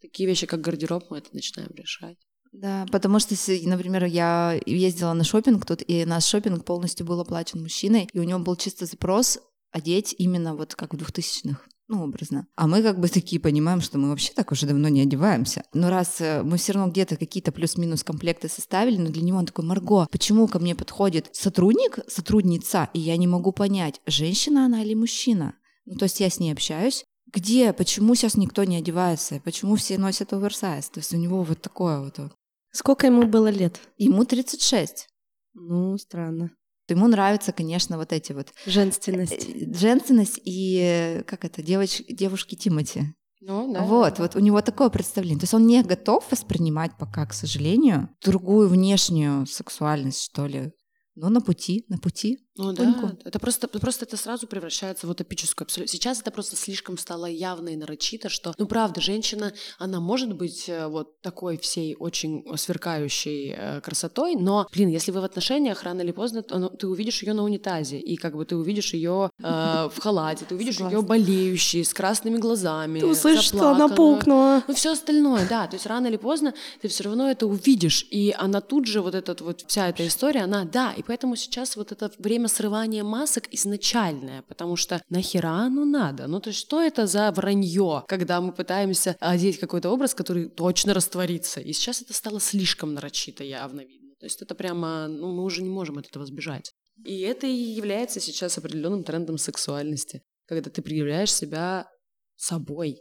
такие 0.00 0.28
вещи, 0.28 0.46
как 0.46 0.60
гардероб, 0.60 1.04
мы 1.10 1.18
это 1.18 1.30
начинаем 1.32 1.70
решать. 1.74 2.16
да, 2.52 2.86
потому 2.90 3.18
что, 3.18 3.34
например, 3.64 4.04
я 4.04 4.58
ездила 4.66 5.12
на 5.12 5.24
шопинг 5.24 5.66
тут, 5.66 5.82
и 5.86 6.04
наш 6.04 6.24
шопинг 6.24 6.64
полностью 6.64 7.06
был 7.06 7.20
оплачен 7.20 7.62
мужчиной, 7.62 8.08
и 8.12 8.18
у 8.18 8.22
него 8.22 8.38
был 8.38 8.56
чисто 8.56 8.86
запрос 8.86 9.38
одеть 9.70 10.14
именно 10.18 10.54
вот 10.54 10.74
как 10.74 10.94
в 10.94 10.96
2000-х. 10.96 11.60
Ну, 11.88 12.04
образно. 12.04 12.46
А 12.54 12.66
мы 12.66 12.82
как 12.82 13.00
бы 13.00 13.08
такие 13.08 13.40
понимаем, 13.40 13.80
что 13.80 13.96
мы 13.96 14.10
вообще 14.10 14.32
так 14.34 14.52
уже 14.52 14.66
давно 14.66 14.88
не 14.88 15.00
одеваемся. 15.00 15.64
Но 15.72 15.88
раз 15.88 16.20
э, 16.20 16.42
мы 16.42 16.58
все 16.58 16.74
равно 16.74 16.92
где-то 16.92 17.16
какие-то 17.16 17.50
плюс-минус 17.50 18.04
комплекты 18.04 18.48
составили, 18.48 18.98
но 18.98 19.08
для 19.08 19.22
него 19.22 19.38
он 19.38 19.46
такой, 19.46 19.64
Марго, 19.64 20.06
почему 20.10 20.46
ко 20.48 20.58
мне 20.58 20.74
подходит 20.74 21.30
сотрудник, 21.32 22.00
сотрудница, 22.06 22.90
и 22.92 23.00
я 23.00 23.16
не 23.16 23.26
могу 23.26 23.52
понять, 23.52 24.02
женщина 24.06 24.66
она 24.66 24.82
или 24.82 24.92
мужчина? 24.92 25.54
Ну, 25.86 25.96
то 25.96 26.02
есть 26.02 26.20
я 26.20 26.28
с 26.28 26.38
ней 26.38 26.52
общаюсь, 26.52 27.06
где, 27.32 27.72
почему 27.72 28.14
сейчас 28.14 28.36
никто 28.36 28.64
не 28.64 28.76
одевается, 28.76 29.40
почему 29.44 29.76
все 29.76 29.98
носят 29.98 30.32
оверсайз? 30.32 30.88
То 30.90 31.00
есть 31.00 31.12
у 31.14 31.16
него 31.16 31.42
вот 31.42 31.60
такое 31.60 32.00
вот. 32.00 32.18
Сколько 32.72 33.06
ему 33.06 33.24
было 33.26 33.48
лет? 33.48 33.80
Ему 33.96 34.24
36. 34.24 35.08
Ну, 35.54 35.96
странно. 35.98 36.50
Ему 36.88 37.06
нравятся, 37.06 37.52
конечно, 37.52 37.98
вот 37.98 38.12
эти 38.12 38.32
вот 38.32 38.48
Женственность. 38.64 39.46
э, 39.46 39.74
женственность 39.74 40.40
и 40.42 40.78
э, 40.80 41.22
как 41.24 41.44
это, 41.44 41.62
девоч, 41.62 42.02
девушки 42.08 42.54
Тимати. 42.54 43.14
Ну, 43.40 43.72
да. 43.72 43.82
Вот, 43.82 44.18
вот 44.18 44.36
у 44.36 44.40
него 44.40 44.62
такое 44.62 44.88
представление. 44.88 45.38
То 45.38 45.44
есть 45.44 45.54
он 45.54 45.66
не 45.66 45.82
готов 45.82 46.24
воспринимать 46.30 46.92
пока, 46.98 47.26
к 47.26 47.34
сожалению, 47.34 48.08
другую 48.24 48.68
внешнюю 48.68 49.46
сексуальность, 49.46 50.22
что 50.22 50.46
ли. 50.46 50.72
Но 51.14 51.28
на 51.28 51.40
пути, 51.40 51.84
на 51.88 51.98
пути. 51.98 52.38
Ну 52.58 52.72
да, 52.72 53.16
это 53.24 53.38
просто, 53.38 53.68
просто 53.68 54.04
это 54.04 54.16
сразу 54.16 54.46
превращается 54.46 55.06
в 55.06 55.10
утопическую 55.10 55.64
абсолютно. 55.64 55.90
Сейчас 55.90 56.20
это 56.20 56.30
просто 56.30 56.56
слишком 56.56 56.98
стало 56.98 57.26
явно 57.26 57.70
и 57.70 57.76
нарочито, 57.76 58.28
что, 58.28 58.54
ну 58.58 58.66
правда, 58.66 59.00
женщина, 59.00 59.52
она 59.78 60.00
может 60.00 60.34
быть 60.34 60.68
э, 60.68 60.86
вот 60.88 61.20
такой 61.20 61.56
всей 61.56 61.94
очень 61.94 62.44
сверкающей 62.56 63.54
э, 63.56 63.80
красотой, 63.80 64.34
но, 64.34 64.66
блин, 64.72 64.88
если 64.88 65.12
вы 65.12 65.20
в 65.20 65.24
отношениях, 65.24 65.82
рано 65.84 66.02
или 66.02 66.12
поздно, 66.12 66.44
ну, 66.50 66.68
ты 66.68 66.86
увидишь 66.86 67.22
ее 67.22 67.32
на 67.32 67.44
унитазе, 67.44 67.98
и 67.98 68.16
как 68.16 68.36
бы 68.36 68.44
ты 68.44 68.56
увидишь 68.56 68.92
ее 68.92 69.30
э, 69.38 69.42
в 69.42 69.98
халате, 70.00 70.44
ты 70.44 70.54
увидишь 70.54 70.80
ее 70.80 71.02
болеющей, 71.02 71.84
с 71.84 71.94
красными 71.94 72.38
глазами, 72.38 73.00
Ты 73.00 73.06
услышишь, 73.06 73.44
что 73.44 73.70
она 73.70 73.88
пукнула. 73.88 74.62
Ну, 74.66 74.74
все 74.74 74.92
остальное, 74.92 75.46
да. 75.48 75.66
То 75.66 75.76
есть 75.76 75.86
рано 75.86 76.06
или 76.06 76.16
поздно 76.16 76.54
ты 76.80 76.88
все 76.88 77.04
равно 77.04 77.30
это 77.30 77.46
увидишь. 77.46 78.06
И 78.10 78.34
она 78.36 78.60
тут 78.60 78.86
же, 78.86 79.00
вот 79.00 79.14
этот 79.14 79.40
вот, 79.40 79.64
вся 79.66 79.88
эта 79.88 80.06
история, 80.06 80.42
она, 80.42 80.64
да. 80.64 80.92
И 80.92 81.02
поэтому 81.02 81.36
сейчас 81.36 81.76
вот 81.76 81.92
это 81.92 82.10
время 82.18 82.47
срывания 82.48 83.04
масок 83.04 83.48
изначальное, 83.52 84.42
потому 84.42 84.76
что 84.76 85.02
нахера 85.08 85.66
оно 85.66 85.84
надо? 85.84 86.26
Ну, 86.26 86.40
то 86.40 86.48
есть 86.48 86.60
что 86.60 86.82
это 86.82 87.06
за 87.06 87.30
вранье, 87.32 88.04
когда 88.08 88.40
мы 88.40 88.52
пытаемся 88.52 89.16
одеть 89.20 89.58
какой-то 89.58 89.90
образ, 89.90 90.14
который 90.14 90.48
точно 90.48 90.94
растворится? 90.94 91.60
И 91.60 91.72
сейчас 91.72 92.02
это 92.02 92.12
стало 92.12 92.40
слишком 92.40 92.94
нарочито 92.94 93.44
явно 93.44 93.80
видно. 93.80 94.14
То 94.18 94.26
есть 94.26 94.42
это 94.42 94.54
прямо, 94.54 95.06
ну, 95.06 95.32
мы 95.32 95.44
уже 95.44 95.62
не 95.62 95.70
можем 95.70 95.98
от 95.98 96.06
этого 96.06 96.26
сбежать. 96.26 96.72
И 97.04 97.20
это 97.20 97.46
и 97.46 97.52
является 97.52 98.20
сейчас 98.20 98.58
определенным 98.58 99.04
трендом 99.04 99.38
сексуальности, 99.38 100.22
когда 100.46 100.70
ты 100.70 100.82
проявляешь 100.82 101.32
себя 101.32 101.86
собой. 102.36 103.00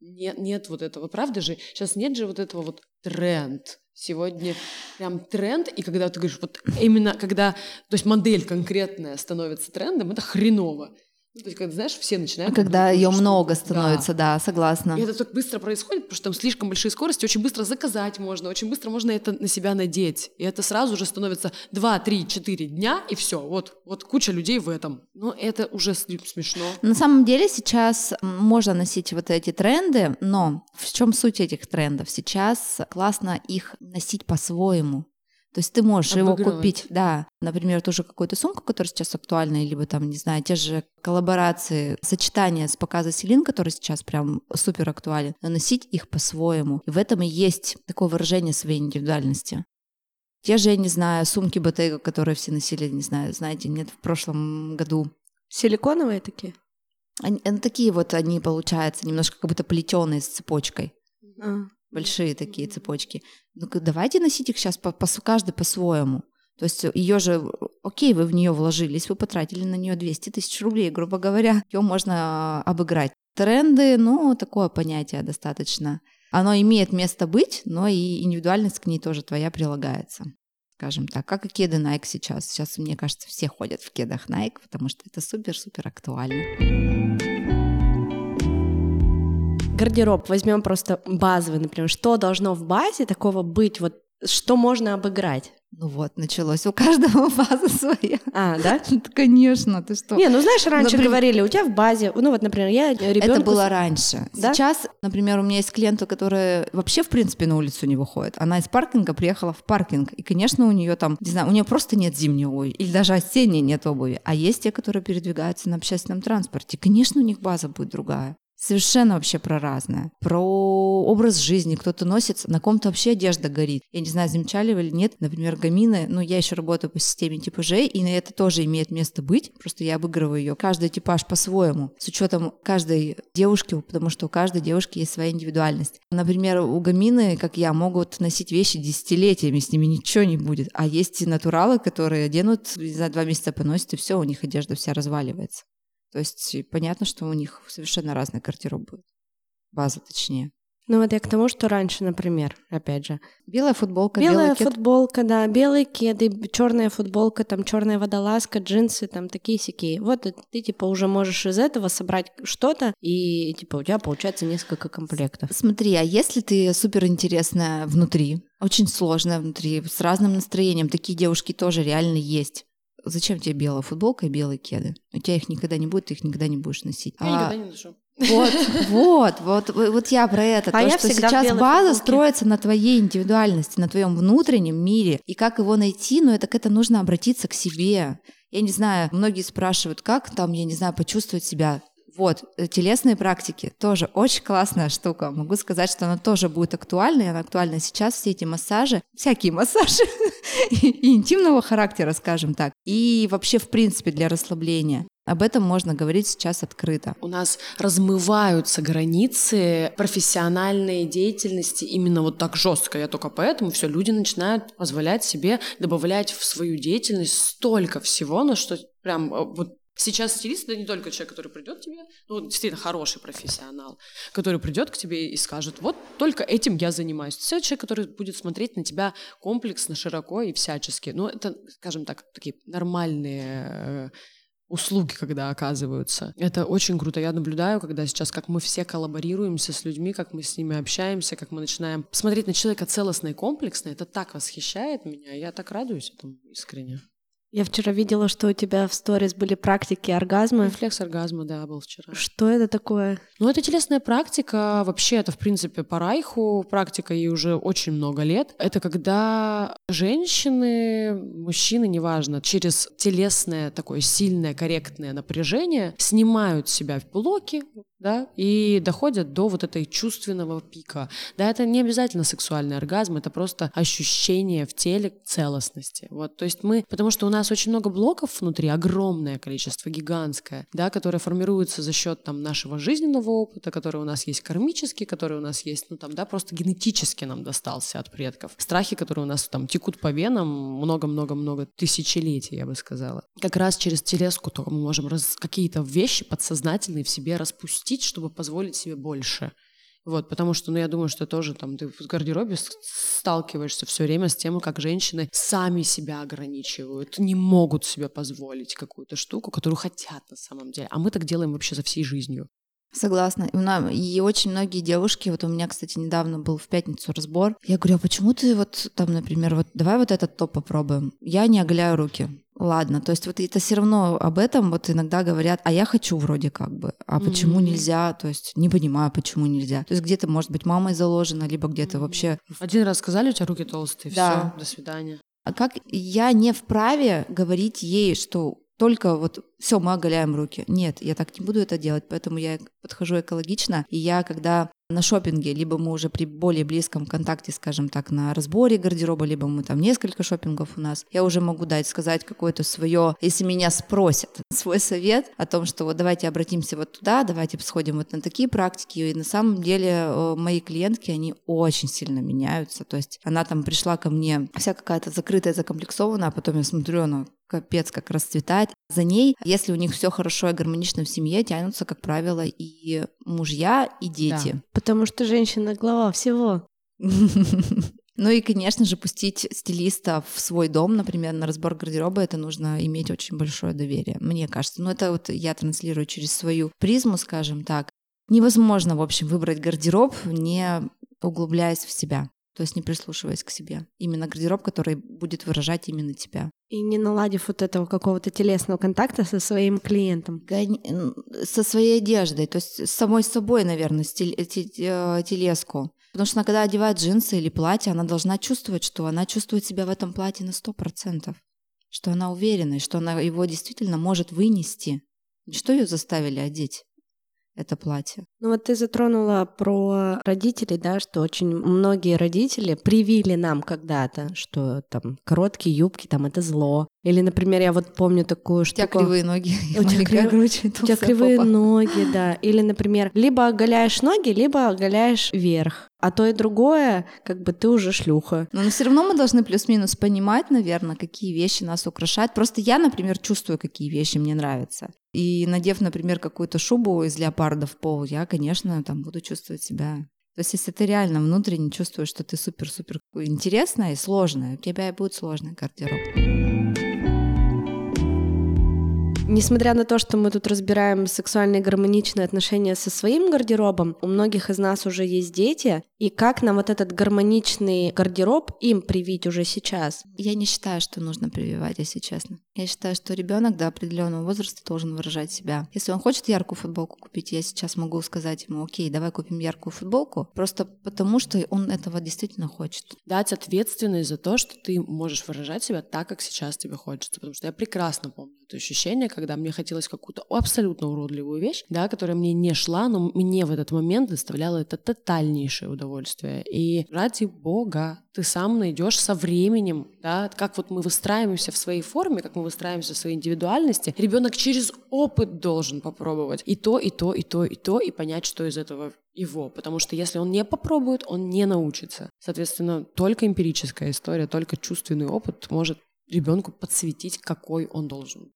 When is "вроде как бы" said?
326.18-326.92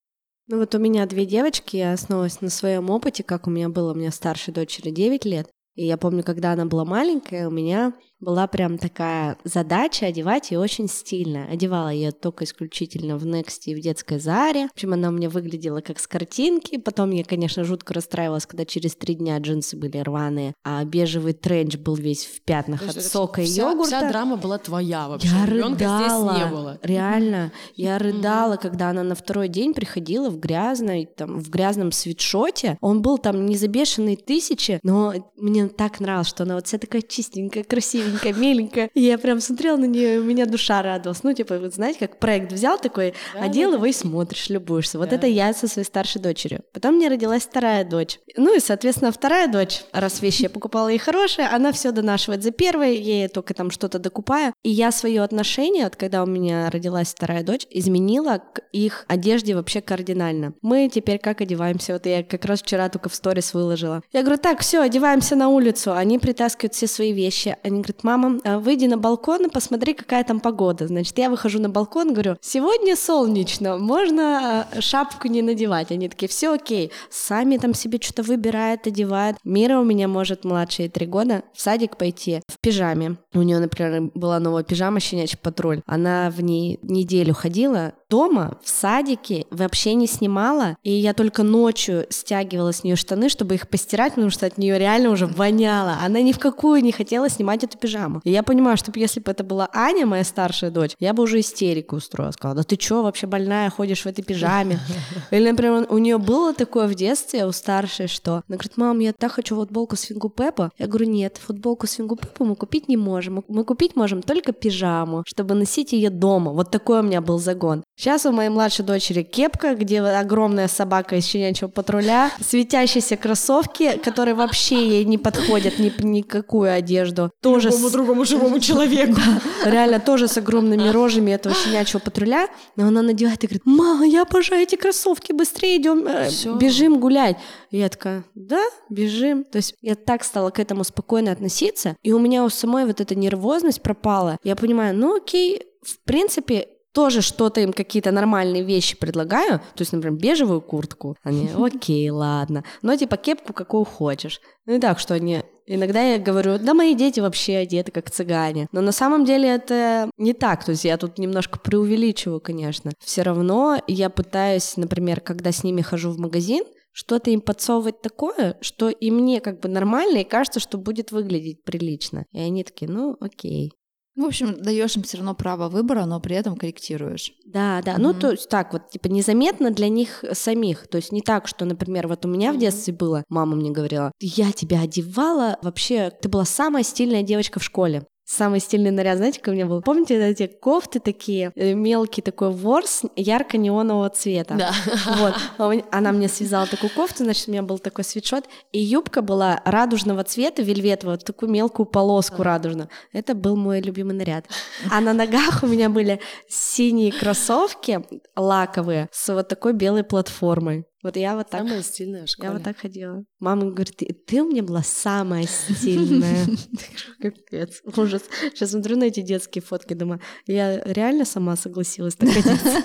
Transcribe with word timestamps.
ну 0.47 0.59
вот 0.59 0.75
у 0.75 0.79
меня 0.79 1.07
две 1.07 1.25
девочки, 1.25 1.77
я 1.77 1.93
основываюсь 1.93 2.41
на 2.41 2.51
своем 2.51 2.91
опыте, 2.91 3.23
как 3.23 3.47
у 3.47 3.51
меня 3.51 3.69
было, 3.69 3.93
у 3.93 3.97
меня 3.97 4.11
старшей 4.11 4.53
дочери 4.53 4.91
9 4.91 5.25
лет, 5.25 5.49
и 5.75 5.87
я 5.87 5.97
помню, 5.97 6.23
когда 6.23 6.53
она 6.53 6.67
была 6.67 6.85
маленькая, 6.85 7.49
у 7.49 7.51
меня 7.51 7.95
была 8.21 8.47
прям 8.47 8.79
такая 8.79 9.37
задача 9.45 10.07
одевать 10.07 10.51
ее 10.51 10.59
очень 10.59 10.89
стильно. 10.89 11.47
Одевала 11.47 11.89
ее 11.89 12.11
только 12.13 12.45
исключительно 12.45 13.19
в 13.19 13.27
Next 13.27 13.63
и 13.67 13.75
в 13.75 13.81
детской 13.81 14.19
Заре. 14.19 14.69
В 14.69 14.73
общем, 14.73 14.93
она 14.95 15.09
у 15.09 15.13
меня 15.13 15.29
выглядела 15.29 15.81
как 15.81 15.99
с 15.99 16.07
картинки. 16.07 16.79
Потом 16.79 17.11
я, 17.11 17.25
конечно, 17.25 17.65
жутко 17.65 17.95
расстраивалась, 17.95 18.47
когда 18.47 18.65
через 18.65 18.95
три 18.95 19.15
дня 19.15 19.39
джинсы 19.39 19.77
были 19.77 19.99
рваные, 19.99 20.55
а 20.65 20.85
бежевый 20.85 21.35
тренч 21.35 21.77
был 21.77 21.95
весь 21.95 22.25
в 22.25 22.41
пятнах 22.43 22.83
от 22.89 23.03
сока 23.03 23.43
и 23.43 23.45
вся, 23.45 23.71
йогурта. 23.71 23.99
Вся 23.99 24.09
драма 24.09 24.37
была 24.37 24.59
твоя 24.59 25.09
вообще. 25.09 25.29
Я 25.29 25.47
рыдала. 25.47 25.75
здесь 25.77 26.39
не 26.39 26.51
было. 26.51 26.79
Реально. 26.83 27.53
Я 27.75 27.99
рыдала, 27.99 28.57
когда 28.57 28.91
она 28.91 29.03
на 29.03 29.15
второй 29.15 29.49
день 29.49 29.75
приходила 29.75 30.31
в 30.31 30.39
грязной, 30.39 31.07
там, 31.07 31.39
в 31.39 31.51
грязном 31.51 31.93
свитшоте. 31.93 32.79
Он 32.81 33.03
был 33.03 33.19
там 33.19 33.45
не 33.47 33.57
за 33.57 33.69
бешеные 33.69 34.17
тысячи, 34.17 34.81
но 34.83 35.13
мне 35.37 35.69
так 35.69 36.01
нравилось, 36.01 36.29
что 36.29 36.45
она 36.45 36.55
вот 36.55 36.67
вся 36.67 36.79
такая 36.79 37.03
чистенькая, 37.03 37.65
красивенькая, 37.65 38.04
миленькая. 38.33 38.91
И 38.95 39.01
я 39.01 39.19
прям 39.19 39.41
смотрела 39.41 39.77
на 39.77 39.87
нее, 39.87 40.17
и 40.17 40.19
у 40.19 40.25
меня 40.25 40.47
душа 40.47 40.83
радовалась. 40.83 41.23
Ну, 41.23 41.33
типа, 41.33 41.59
вот 41.59 41.75
знаете, 41.75 42.01
как 42.01 42.19
проект 42.19 42.53
взял 42.53 42.79
такой, 42.79 43.15
да, 43.35 43.45
одел 43.45 43.71
да, 43.71 43.77
его 43.77 43.87
и 43.87 43.93
смотришь, 43.93 44.49
любуешься. 44.49 44.99
Вот 44.99 45.11
да. 45.11 45.17
это 45.17 45.27
я 45.27 45.53
со 45.53 45.69
своей 45.69 45.87
старшей 45.87 46.21
дочерью. 46.21 46.63
Потом 46.73 46.97
мне 46.97 47.09
родилась 47.09 47.43
вторая 47.43 47.85
дочь. 47.85 48.19
Ну 48.37 48.57
и, 48.57 48.61
соответственно, 48.61 49.13
вторая 49.13 49.49
дочь, 49.49 49.83
раз 49.93 50.23
вещи 50.23 50.43
я 50.43 50.51
покупала 50.51 50.89
ей 50.89 50.99
хорошие, 50.99 51.49
она 51.49 51.73
все 51.73 51.93
донашивает 51.93 52.43
за 52.43 52.51
первой, 52.51 52.97
ей 52.97 53.29
только 53.29 53.55
там 53.55 53.71
что-то 53.71 53.99
докупаю. 53.99 54.53
И 54.63 54.71
я 54.71 54.91
свое 54.93 55.23
отношение, 55.23 55.85
вот 55.85 55.97
когда 55.97 56.23
у 56.23 56.27
меня 56.27 56.71
родилась 56.71 57.09
вторая 57.09 57.43
дочь, 57.43 57.67
изменила 57.71 58.43
к 58.53 58.63
их 58.73 59.05
одежде 59.09 59.55
вообще 59.55 59.81
кардинально. 59.81 60.55
Мы 60.63 60.91
теперь 60.93 61.19
как 61.19 61.41
одеваемся? 61.41 61.95
Вот 61.95 62.07
я 62.07 62.23
как 62.23 62.45
раз 62.45 62.63
вчера 62.63 62.89
только 62.89 63.09
в 63.09 63.15
сторис 63.15 63.55
выложила. 63.55 64.03
Я 64.13 64.23
говорю, 64.23 64.41
так, 64.41 64.61
все, 64.61 64.81
одеваемся 64.81 65.37
на 65.37 65.49
улицу, 65.49 65.93
они 65.93 66.19
притаскивают 66.19 66.75
все 66.75 66.87
свои 66.87 67.13
вещи. 67.13 67.57
Они 67.63 67.77
говорят, 67.77 67.94
мама, 68.03 68.41
а 68.45 68.59
выйди 68.59 68.87
на 68.87 68.99
балкон 68.99 69.47
и 69.47 69.51
посмотри, 69.51 69.95
какая 69.95 70.25
там 70.25 70.41
погода. 70.41 70.87
Значит, 70.87 71.17
я 71.19 71.31
выхожу 71.31 71.61
на 71.61 71.69
балкон, 71.69 72.13
говорю, 72.13 72.37
сегодня 72.41 72.97
солнечно, 72.97 73.79
можно 73.79 74.67
а, 74.73 74.81
шапку 74.81 75.29
не 75.29 75.43
надевать. 75.43 75.91
Они 75.91 76.09
такие, 76.09 76.29
все 76.29 76.55
окей. 76.55 76.91
Сами 77.11 77.57
там 77.57 77.75
себе 77.75 77.99
что-то 78.01 78.23
выбирают, 78.23 78.87
одевают. 78.87 79.39
Мира 79.45 79.79
у 79.79 79.85
меня 79.85 80.09
может 80.09 80.45
младшие 80.45 80.89
три 80.89 81.07
года 81.07 81.43
в 81.53 81.61
садик 81.61 81.97
пойти 81.97 82.43
в 82.49 82.59
пижаме. 82.61 83.17
У 83.35 83.43
нее, 83.43 83.59
например, 83.59 84.11
была 84.15 84.39
новая 84.39 84.65
пижама 84.65 85.01
«Щенячий 85.01 85.39
патруль». 85.39 85.81
Она 85.87 86.31
в 86.31 86.41
ней 86.41 86.79
неделю 86.83 87.35
ходила, 87.35 87.93
дома, 88.09 88.59
в 88.63 88.69
садике, 88.69 89.47
вообще 89.51 89.95
не 89.95 90.07
снимала, 90.07 90.77
и 90.83 90.91
я 90.91 91.15
только 91.15 91.43
ночью 91.43 92.07
стягивала 92.11 92.73
с 92.73 92.85
нее 92.85 92.97
штаны, 92.97 93.29
чтобы 93.29 93.55
их 93.55 93.69
постирать, 93.69 94.15
потому 94.15 94.31
что 94.31 94.47
от 94.47 94.59
нее 94.59 94.79
реально 94.79 95.11
уже 95.11 95.27
воняло. 95.27 95.99
Она 96.03 96.21
ни 96.23 96.33
в 96.33 96.39
какую 96.39 96.83
не 96.83 96.93
хотела 96.93 97.29
снимать 97.29 97.65
эту 97.65 97.79
пижаму. 97.79 98.21
И 98.25 98.31
я 98.31 98.43
понимаю, 98.43 98.77
что 98.77 98.93
если 98.95 99.21
бы 99.21 99.31
это 99.31 99.45
была 99.45 99.69
Аня, 99.73 100.07
моя 100.07 100.25
старшая 100.25 100.71
дочь, 100.71 100.93
я 101.01 101.13
бы 101.13 101.23
уже 101.23 101.41
истерику 101.41 101.97
устроила. 101.97 102.33
Сказала, 102.33 102.57
да 102.57 102.63
ты 102.63 102.77
что, 102.81 103.03
вообще 103.03 103.27
больная, 103.27 103.71
ходишь 103.71 104.03
в 104.03 104.07
этой 104.07 104.23
пижаме? 104.23 104.79
Или, 105.31 105.51
например, 105.51 105.87
у 105.91 105.99
нее 105.99 106.19
было 106.19 106.55
такое 106.55 106.87
в 106.87 106.95
детстве, 106.95 107.47
у 107.47 107.53
старшей, 107.53 108.09
что 108.09 108.43
она 108.49 108.57
говорит, 108.57 108.77
мам, 108.77 108.99
я 109.01 109.13
так 109.13 109.33
хочу 109.33 109.57
футболку 109.57 109.97
Свингу 109.97 110.29
Пеппа. 110.29 110.71
Я 110.79 110.87
говорю, 110.87 111.07
нет, 111.07 111.39
футболку 111.45 111.87
Свингу 111.87 112.17
Пеппа 112.17 112.45
мы 112.45 112.57
купить 112.57 112.89
не 112.89 112.97
можем. 112.97 113.45
Мы 113.49 113.65
купить 113.65 113.97
можем 113.97 114.23
только 114.23 114.53
пижаму, 114.53 115.23
чтобы 115.27 115.55
носить 115.55 115.93
ее 115.93 116.11
дома. 116.11 116.53
Вот 116.53 116.71
такой 116.71 117.01
у 117.01 117.03
меня 117.03 117.21
был 117.21 117.39
загон. 117.39 117.85
Сейчас 117.97 118.27
у 118.27 118.33
моей 118.33 118.49
младшей 118.49 118.85
дочери 118.85 119.23
кепка, 119.23 119.77
где 119.77 120.01
огромная 120.01 120.67
собака 120.67 121.17
из 121.17 121.27
щенячьего 121.27 121.69
патруля, 121.69 122.33
светящиеся 122.41 123.17
кроссовки, 123.17 123.99
которые 123.99 124.35
вообще 124.35 124.77
ей 124.89 125.05
не 125.05 125.17
подходят 125.17 125.79
ни 125.79 125.93
никакую 126.03 126.73
одежду. 126.73 127.31
Тоже 127.41 127.69
Любому 127.69 127.89
с... 127.89 127.93
другому 127.93 128.25
живому 128.25 128.61
человеку. 128.61 129.21
Реально 129.65 130.01
тоже 130.01 130.27
с 130.27 130.37
огромными 130.37 130.89
рожами 130.89 131.31
этого 131.31 131.55
щенячьего 131.55 132.01
патруля. 132.01 132.49
Но 132.75 132.89
она 132.89 133.03
надевает 133.03 133.45
и 133.45 133.47
говорит, 133.47 133.63
мама, 133.65 134.05
я 134.05 134.23
обожаю 134.23 134.63
эти 134.63 134.75
кроссовки, 134.75 135.33
быстрее 135.33 135.81
идем, 135.81 136.05
э, 136.07 136.31
бежим 136.59 136.99
гулять. 136.99 137.37
И 137.71 137.79
я 137.79 137.89
такая, 137.89 138.25
да, 138.35 138.63
бежим. 138.91 139.45
То 139.45 139.59
есть 139.59 139.75
я 139.83 139.95
так 139.95 140.25
стала 140.25 140.51
к 140.51 140.59
этому 140.59 140.83
спокойно 140.83 141.31
относиться, 141.31 141.97
и 142.03 142.13
у 142.13 142.19
меня 142.19 142.45
у 142.45 142.49
самой 142.49 142.87
вот 142.87 143.01
эта 143.01 143.15
нервозность 143.15 143.83
пропала. 143.83 144.39
Я 144.43 144.57
понимаю, 144.57 144.97
ну 144.97 145.17
окей, 145.17 145.63
в 145.83 146.03
принципе, 146.05 146.69
тоже 146.95 147.21
что-то 147.21 147.61
им 147.61 147.73
какие-то 147.73 148.13
нормальные 148.13 148.63
вещи 148.63 148.97
предлагаю, 148.97 149.59
то 149.59 149.81
есть, 149.81 149.93
например, 149.93 150.19
бежевую 150.19 150.61
куртку, 150.61 151.17
они, 151.23 151.51
окей, 151.59 152.09
ладно, 152.09 152.65
но 152.83 152.97
типа 152.97 153.17
кепку 153.17 153.53
какую 153.53 153.85
хочешь. 153.85 154.41
Ну 154.65 154.75
и 154.75 154.79
так, 154.79 154.99
что 154.99 155.15
они 155.15 155.43
Иногда 155.67 156.03
я 156.03 156.19
говорю, 156.19 156.59
да 156.59 156.75
мои 156.75 156.95
дети 156.95 157.21
вообще 157.21 157.57
одеты 157.57 157.91
как 157.91 158.11
цыгане. 158.11 158.69
Но 158.73 158.83
на 158.83 158.93
самом 158.93 159.25
деле 159.25 159.49
это 159.49 160.11
не 160.19 160.35
так. 160.35 160.63
То 160.63 160.73
есть 160.73 160.85
я 160.85 160.99
тут 160.99 161.17
немножко 161.17 161.59
преувеличиваю, 161.59 162.41
конечно. 162.41 162.93
Все 162.99 163.23
равно 163.23 163.81
я 163.87 164.11
пытаюсь, 164.11 164.77
например, 164.77 165.23
когда 165.23 165.53
с 165.53 165.65
ними 165.65 165.81
хожу 165.81 166.11
в 166.11 166.19
магазин, 166.19 166.65
что-то 166.93 167.31
им 167.31 167.41
подсовывать 167.41 168.03
такое, 168.03 168.57
что 168.61 168.89
и 168.89 169.11
мне 169.11 169.41
как 169.41 169.61
бы 169.61 169.69
нормально, 169.69 170.19
и 170.19 170.25
кажется, 170.25 170.61
что 170.61 170.77
будет 170.77 171.13
выглядеть 171.13 171.65
прилично. 171.65 172.27
И 172.33 172.41
они 172.41 172.63
такие, 172.63 172.91
ну 172.91 173.17
окей. 173.21 173.73
Ну, 174.17 174.25
в 174.25 174.29
общем, 174.29 174.63
даешь 174.63 174.97
им 174.97 175.03
все 175.03 175.17
равно 175.17 175.35
право 175.35 175.69
выбора, 175.69 176.05
но 176.05 176.21
при 176.21 176.37
этом 176.37 176.57
корректируешь. 176.57 177.33
Да, 177.45 177.83
да. 177.83 177.95
Mm-hmm. 177.95 177.99
Ну, 177.99 178.15
то 178.15 178.31
есть 178.31 178.49
так 178.49 178.73
вот, 178.73 178.91
типа, 178.91 179.09
незаметно 179.09 179.71
для 179.73 179.89
них 179.89 180.25
самих. 180.33 180.87
То 180.87 180.97
есть 180.97 181.11
не 181.11 181.21
так, 181.21 181.49
что, 181.49 181.65
например, 181.65 182.07
вот 182.07 182.25
у 182.25 182.29
меня 182.29 182.51
mm-hmm. 182.51 182.57
в 182.57 182.59
детстве 182.59 182.95
было, 182.95 183.25
мама 183.29 183.57
мне 183.57 183.71
говорила, 183.71 184.13
я 184.21 184.53
тебя 184.53 184.83
одевала, 184.83 185.59
вообще, 185.63 186.11
ты 186.11 186.29
была 186.29 186.45
самая 186.45 186.85
стильная 186.85 187.23
девочка 187.23 187.59
в 187.59 187.65
школе. 187.65 188.07
Самый 188.27 188.61
стильный 188.61 188.91
наряд, 188.91 189.19
знаете, 189.19 189.39
какой 189.39 189.53
у 189.53 189.57
меня 189.57 189.67
был? 189.67 189.83
Помните 189.83 190.17
эти 190.17 190.47
кофты 190.47 190.99
такие, 190.99 191.53
э, 191.55 191.75
мелкий 191.75 192.23
такой 192.23 192.51
ворс 192.51 193.03
ярко-неонового 193.17 194.09
цвета? 194.09 194.55
Да. 194.55 194.73
Вот. 195.19 195.35
А 195.59 195.73
она 195.97 196.13
мне 196.13 196.29
связала 196.29 196.67
такую 196.67 196.91
кофту, 196.91 197.25
значит, 197.25 197.49
у 197.49 197.51
меня 197.51 197.63
был 197.63 197.79
такой 197.79 198.05
свитшот, 198.05 198.45
и 198.73 198.81
юбка 198.81 199.21
была 199.21 199.61
радужного 199.65 200.25
цвета, 200.25 200.63
вельветового, 200.63 201.19
такую 201.19 201.51
мелкую 201.51 201.87
полоску 201.87 202.43
радужную. 202.43 202.89
Это 203.13 203.35
был 203.35 203.57
мой 203.57 203.81
любимый 203.81 204.15
наряд. 204.15 204.47
А 204.91 205.01
на 205.01 205.13
ногах 205.13 205.63
у 205.63 205.67
меня 205.67 205.91
были 205.91 206.21
синие 206.49 207.13
кроссовки 207.13 208.05
лаковые 208.37 209.09
с 209.13 209.33
вот 209.33 209.49
такой 209.49 209.75
белой 209.75 210.03
платформой. 210.03 210.87
Вот 211.05 211.17
я 211.17 211.37
вот 211.37 211.51
так... 211.51 211.61
Самая 211.61 211.83
стильная 211.83 212.25
в 212.25 212.31
школе. 212.31 212.49
Я 212.49 212.55
вот 212.55 212.63
так 212.63 212.79
ходила. 212.79 213.25
Мама 213.39 213.71
говорит, 213.71 213.95
ты, 213.95 214.07
ты 214.07 214.43
у 214.43 214.49
меня 214.49 214.63
была 214.63 214.83
самая 214.83 215.47
стильная. 215.47 216.47
Капец, 217.21 217.83
ужас. 217.95 218.23
Сейчас 218.41 218.71
смотрю 218.71 218.97
на 218.97 219.05
эти 219.05 219.21
детские 219.21 219.61
фотки, 219.61 219.93
думаю, 219.93 220.23
я 220.47 220.83
реально 220.83 221.27
сама 221.27 221.57
согласилась 221.57 222.17
так 222.17 222.31
одеться. 222.31 222.83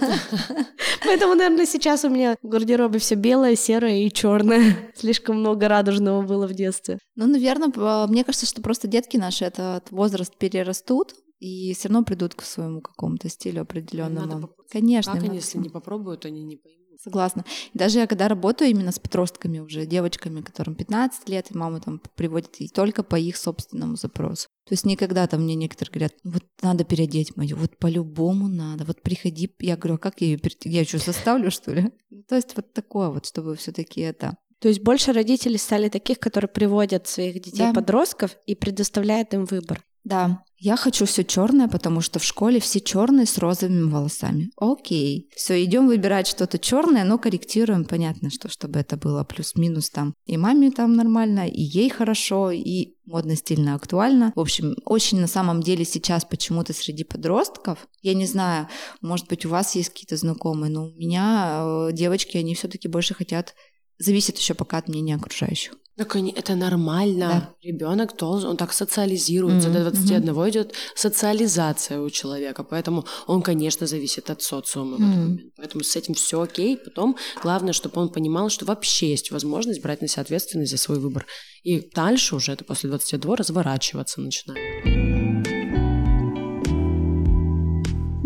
Поэтому, 1.06 1.34
наверное, 1.34 1.66
сейчас 1.66 2.04
у 2.04 2.10
меня 2.10 2.36
в 2.44 2.48
гардеробе 2.48 3.00
все 3.00 3.16
белое, 3.16 3.56
серое 3.56 4.00
и 4.00 4.12
черное. 4.12 4.76
Слишком 4.96 5.38
много 5.38 5.70
радужного 5.70 6.22
было 6.22 6.46
в 6.46 6.54
детстве. 6.54 7.00
Ну, 7.16 7.26
наверное, 7.26 7.70
мне 8.08 8.26
кажется, 8.26 8.46
что 8.46 8.62
просто 8.62 8.90
детки 8.90 9.16
наши 9.16 9.46
этот 9.46 9.92
возраст 9.92 10.38
перерастут, 10.38 11.14
и 11.40 11.74
все 11.74 11.88
равно 11.88 12.04
придут 12.04 12.36
к 12.36 12.42
своему 12.42 12.82
какому-то 12.82 13.30
стилю 13.30 13.62
определенному. 13.62 14.50
Конечно. 14.70 15.14
Как 15.14 15.24
они, 15.24 15.38
если 15.38 15.58
не 15.58 15.70
попробуют, 15.70 16.26
они 16.26 16.44
не 16.44 16.58
поймут. 16.58 16.79
Согласна. 17.02 17.46
Даже 17.74 18.00
я 18.00 18.08
когда 18.08 18.28
работаю 18.28 18.70
именно 18.70 18.92
с 18.92 19.00
подростками 19.00 19.60
уже, 19.60 19.86
девочками, 19.86 20.42
которым 20.42 20.76
15 20.76 21.30
лет, 21.30 21.50
и 21.50 21.58
мама 21.58 21.80
там 21.80 22.02
приводит 22.16 22.60
и 22.60 22.68
только 22.68 23.04
по 23.04 23.16
их 23.16 23.38
собственному 23.38 23.96
запросу. 23.96 24.50
То 24.66 24.74
есть 24.74 24.86
никогда 24.86 25.26
там 25.26 25.44
мне 25.44 25.56
некоторые 25.56 25.94
говорят, 25.94 26.14
вот 26.26 26.44
надо 26.62 26.84
переодеть 26.84 27.38
мою, 27.38 27.56
вот 27.56 27.78
по-любому 27.78 28.50
надо, 28.50 28.84
вот 28.84 29.02
приходи. 29.02 29.50
Я 29.60 29.78
говорю, 29.78 29.96
а 29.96 29.98
как 29.98 30.20
я 30.20 30.28
ее 30.28 30.38
переодеть? 30.38 30.66
Я 30.66 30.84
что, 30.84 30.98
заставлю, 30.98 31.52
что 31.52 31.72
ли? 31.72 31.90
То 32.28 32.36
есть 32.36 32.58
вот 32.58 32.74
такое 32.74 33.10
вот, 33.10 33.26
чтобы 33.26 33.56
все 33.56 33.72
таки 33.72 34.02
это... 34.02 34.36
То 34.60 34.68
есть 34.68 34.82
больше 34.82 35.14
родителей 35.14 35.58
стали 35.58 35.90
таких, 35.90 36.20
которые 36.20 36.50
приводят 36.50 37.08
своих 37.08 37.42
детей-подростков 37.42 38.32
да. 38.32 38.38
и 38.46 38.56
предоставляют 38.56 39.34
им 39.34 39.46
выбор. 39.46 39.84
Да, 40.04 40.44
я 40.58 40.76
хочу 40.76 41.06
все 41.06 41.24
черное, 41.24 41.68
потому 41.68 42.02
что 42.02 42.20
в 42.20 42.24
школе 42.24 42.60
все 42.60 42.82
черные 42.82 43.26
с 43.26 43.38
розовыми 43.38 43.90
волосами. 43.90 44.50
Окей. 44.58 45.30
Все, 45.36 45.64
идем 45.64 45.88
выбирать 45.88 46.28
что-то 46.28 46.58
черное, 46.58 47.06
но 47.06 47.18
корректируем. 47.18 47.86
Понятно, 47.86 48.30
что 48.30 48.50
чтобы 48.50 48.80
это 48.80 48.98
было 48.98 49.24
плюс-минус 49.24 49.90
там. 49.90 50.14
И 50.26 50.36
маме 50.36 50.72
там 50.72 50.96
нормально, 50.96 51.48
и 51.48 51.62
ей 51.62 51.90
хорошо, 51.90 52.52
и 52.52 52.96
модно, 53.06 53.36
стильно, 53.36 53.76
актуально. 53.76 54.34
В 54.36 54.40
общем, 54.40 54.76
очень 54.86 55.20
на 55.22 55.28
самом 55.28 55.62
деле 55.62 55.86
сейчас 55.86 56.26
почему-то 56.26 56.74
среди 56.74 57.04
подростков, 57.04 57.88
я 58.02 58.14
не 58.14 58.26
знаю, 58.26 58.68
может 59.02 59.28
быть, 59.28 59.46
у 59.46 59.50
вас 59.50 59.76
есть 59.76 59.90
какие-то 59.90 60.18
знакомые, 60.18 60.72
но 60.72 60.88
у 60.88 60.92
меня 60.92 61.88
э, 61.90 61.94
девочки, 61.94 62.38
они 62.38 62.54
все-таки 62.54 62.88
больше 62.88 63.14
хотят, 63.14 63.56
зависит 64.00 64.38
еще 64.38 64.54
пока 64.54 64.78
от 64.78 64.88
мнения 64.88 65.16
окружающих. 65.16 65.74
Так 66.00 66.16
это 66.16 66.56
нормально. 66.56 67.28
Да. 67.28 67.56
Ребенок 67.62 68.16
должен, 68.16 68.52
он 68.52 68.58
так 68.58 68.72
социализируется. 68.72 69.68
Mm-hmm. 69.68 69.74
До 69.74 69.92
21 69.92 70.30
mm-hmm. 70.30 70.50
идет 70.50 70.74
социализация 70.96 72.00
у 72.00 72.10
человека. 72.10 72.64
Поэтому 72.64 73.06
он, 73.28 73.42
конечно, 73.42 73.86
зависит 73.86 74.30
от 74.30 74.42
социума 74.42 74.98
mm-hmm. 74.98 75.38
Поэтому 75.58 75.84
с 75.84 75.98
этим 75.98 76.14
все 76.14 76.40
окей. 76.40 76.78
Потом 76.78 77.18
главное, 77.44 77.74
чтобы 77.74 78.00
он 78.00 78.08
понимал, 78.08 78.50
что 78.50 78.64
вообще 78.64 79.10
есть 79.10 79.32
возможность 79.32 79.82
брать 79.82 80.02
на 80.02 80.08
себя 80.08 80.22
ответственность 80.22 80.72
за 80.72 80.78
свой 80.78 81.00
выбор. 81.00 81.26
И 81.64 81.82
дальше 81.94 82.34
уже 82.38 82.54
это 82.54 82.64
после 82.64 82.88
22 82.88 83.36
разворачиваться 83.36 84.22
начинает. 84.22 85.19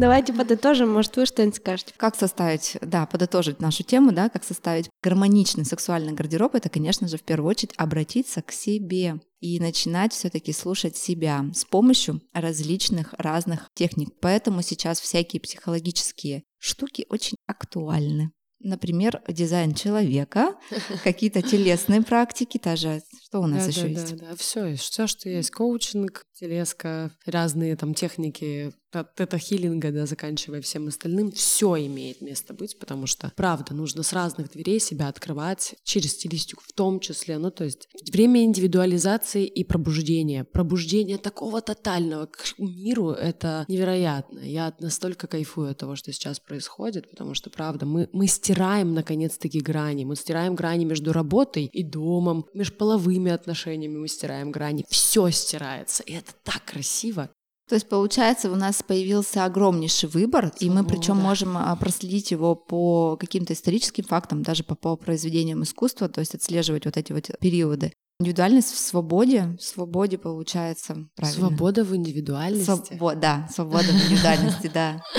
Давайте 0.03 0.33
подытожим, 0.33 0.91
может, 0.91 1.15
вы 1.15 1.25
что-нибудь 1.25 1.55
скажете. 1.55 1.93
Как 1.95 2.17
составить, 2.17 2.75
да, 2.81 3.05
подытожить 3.05 3.61
нашу 3.61 3.83
тему, 3.83 4.11
да, 4.11 4.27
как 4.27 4.43
составить 4.43 4.89
гармоничный 5.01 5.63
сексуальный 5.63 6.11
гардероб, 6.11 6.55
это, 6.55 6.67
конечно 6.67 7.07
же, 7.07 7.15
в 7.15 7.23
первую 7.23 7.49
очередь 7.49 7.73
обратиться 7.77 8.41
к 8.41 8.51
себе 8.51 9.21
и 9.39 9.61
начинать 9.61 10.11
все-таки 10.11 10.51
слушать 10.51 10.97
себя 10.97 11.45
с 11.53 11.63
помощью 11.63 12.19
различных 12.33 13.13
разных 13.17 13.69
техник. 13.75 14.09
Поэтому 14.19 14.61
сейчас 14.61 14.99
всякие 14.99 15.39
психологические 15.39 16.43
штуки 16.59 17.05
очень 17.07 17.37
актуальны. 17.47 18.33
Например, 18.59 19.21
дизайн 19.29 19.73
человека, 19.73 20.55
какие-то 21.05 21.41
телесные 21.41 22.01
практики, 22.01 22.59
даже 22.61 23.01
что 23.33 23.41
у 23.41 23.47
нас 23.47 23.63
да, 23.63 23.69
еще 23.69 23.81
да, 23.81 23.87
есть? 23.87 24.17
Да, 24.17 24.25
да, 24.29 24.35
все 24.35 24.75
все, 24.75 25.07
что 25.07 25.27
есть, 25.27 25.49
коучинг, 25.49 26.27
телеска, 26.39 27.11
разные 27.25 27.75
там 27.75 27.95
техники 27.95 28.71
от 28.95 29.15
тета-хиллинга, 29.15 29.91
да, 29.91 30.05
заканчивая 30.05 30.61
всем 30.61 30.87
остальным, 30.87 31.31
все 31.31 31.75
имеет 31.87 32.21
место 32.21 32.53
быть, 32.53 32.77
потому 32.77 33.07
что, 33.07 33.31
правда, 33.35 33.73
нужно 33.73 34.03
с 34.03 34.13
разных 34.13 34.51
дверей 34.51 34.79
себя 34.79 35.07
открывать, 35.07 35.75
через 35.83 36.11
стилистику 36.11 36.61
в 36.65 36.73
том 36.73 36.99
числе, 36.99 37.37
ну, 37.37 37.49
то 37.49 37.63
есть 37.63 37.87
время 38.11 38.43
индивидуализации 38.43 39.45
и 39.45 39.63
пробуждения. 39.63 40.43
Пробуждение 40.43 41.17
такого 41.17 41.61
тотального 41.61 42.27
к 42.27 42.59
миру— 42.59 43.09
это 43.11 43.65
невероятно. 43.67 44.39
Я 44.39 44.73
настолько 44.79 45.27
кайфую 45.27 45.71
от 45.71 45.77
того, 45.77 45.95
что 45.95 46.11
сейчас 46.11 46.39
происходит, 46.39 47.09
потому 47.09 47.33
что, 47.33 47.49
правда, 47.49 47.85
мы, 47.85 48.09
мы 48.13 48.27
стираем, 48.27 48.93
наконец-таки, 48.93 49.59
грани, 49.59 50.05
мы 50.05 50.15
стираем 50.15 50.55
грани 50.55 50.85
между 50.85 51.13
работой 51.13 51.65
и 51.65 51.83
домом, 51.83 52.45
между 52.53 52.75
половыми 52.75 53.22
любыми 53.23 53.31
отношениями 53.31 53.97
мы 53.97 54.07
стираем 54.07 54.51
грани. 54.51 54.85
Все 54.89 55.29
стирается, 55.29 56.03
и 56.03 56.13
это 56.13 56.31
так 56.43 56.63
красиво. 56.65 57.29
То 57.69 57.75
есть, 57.75 57.87
получается, 57.87 58.51
у 58.51 58.55
нас 58.55 58.83
появился 58.83 59.45
огромнейший 59.45 60.09
выбор, 60.09 60.47
Свобода. 60.47 60.65
и 60.65 60.69
мы 60.69 60.85
причем 60.85 61.15
можем 61.15 61.57
а, 61.57 61.73
проследить 61.77 62.31
его 62.31 62.55
по 62.55 63.15
каким-то 63.15 63.53
историческим 63.53 64.03
фактам, 64.03 64.43
даже 64.43 64.63
по, 64.65 64.75
по 64.75 64.97
произведениям 64.97 65.63
искусства, 65.63 66.09
то 66.09 66.19
есть 66.19 66.35
отслеживать 66.35 66.85
вот 66.85 66.97
эти 66.97 67.13
вот 67.13 67.31
периоды. 67.39 67.93
Индивидуальность 68.19 68.73
в 68.73 68.77
свободе, 68.77 69.55
в 69.57 69.63
свободе 69.63 70.17
получается 70.17 71.07
правильно. 71.15 71.47
Свобода 71.47 71.83
в 71.85 71.95
индивидуальности. 71.95 72.97
Своб... 72.97 73.15
Да, 73.19 73.47
свобода 73.51 73.85
в 73.85 73.95
индивидуальности, 73.95 74.69
да. 74.73 75.01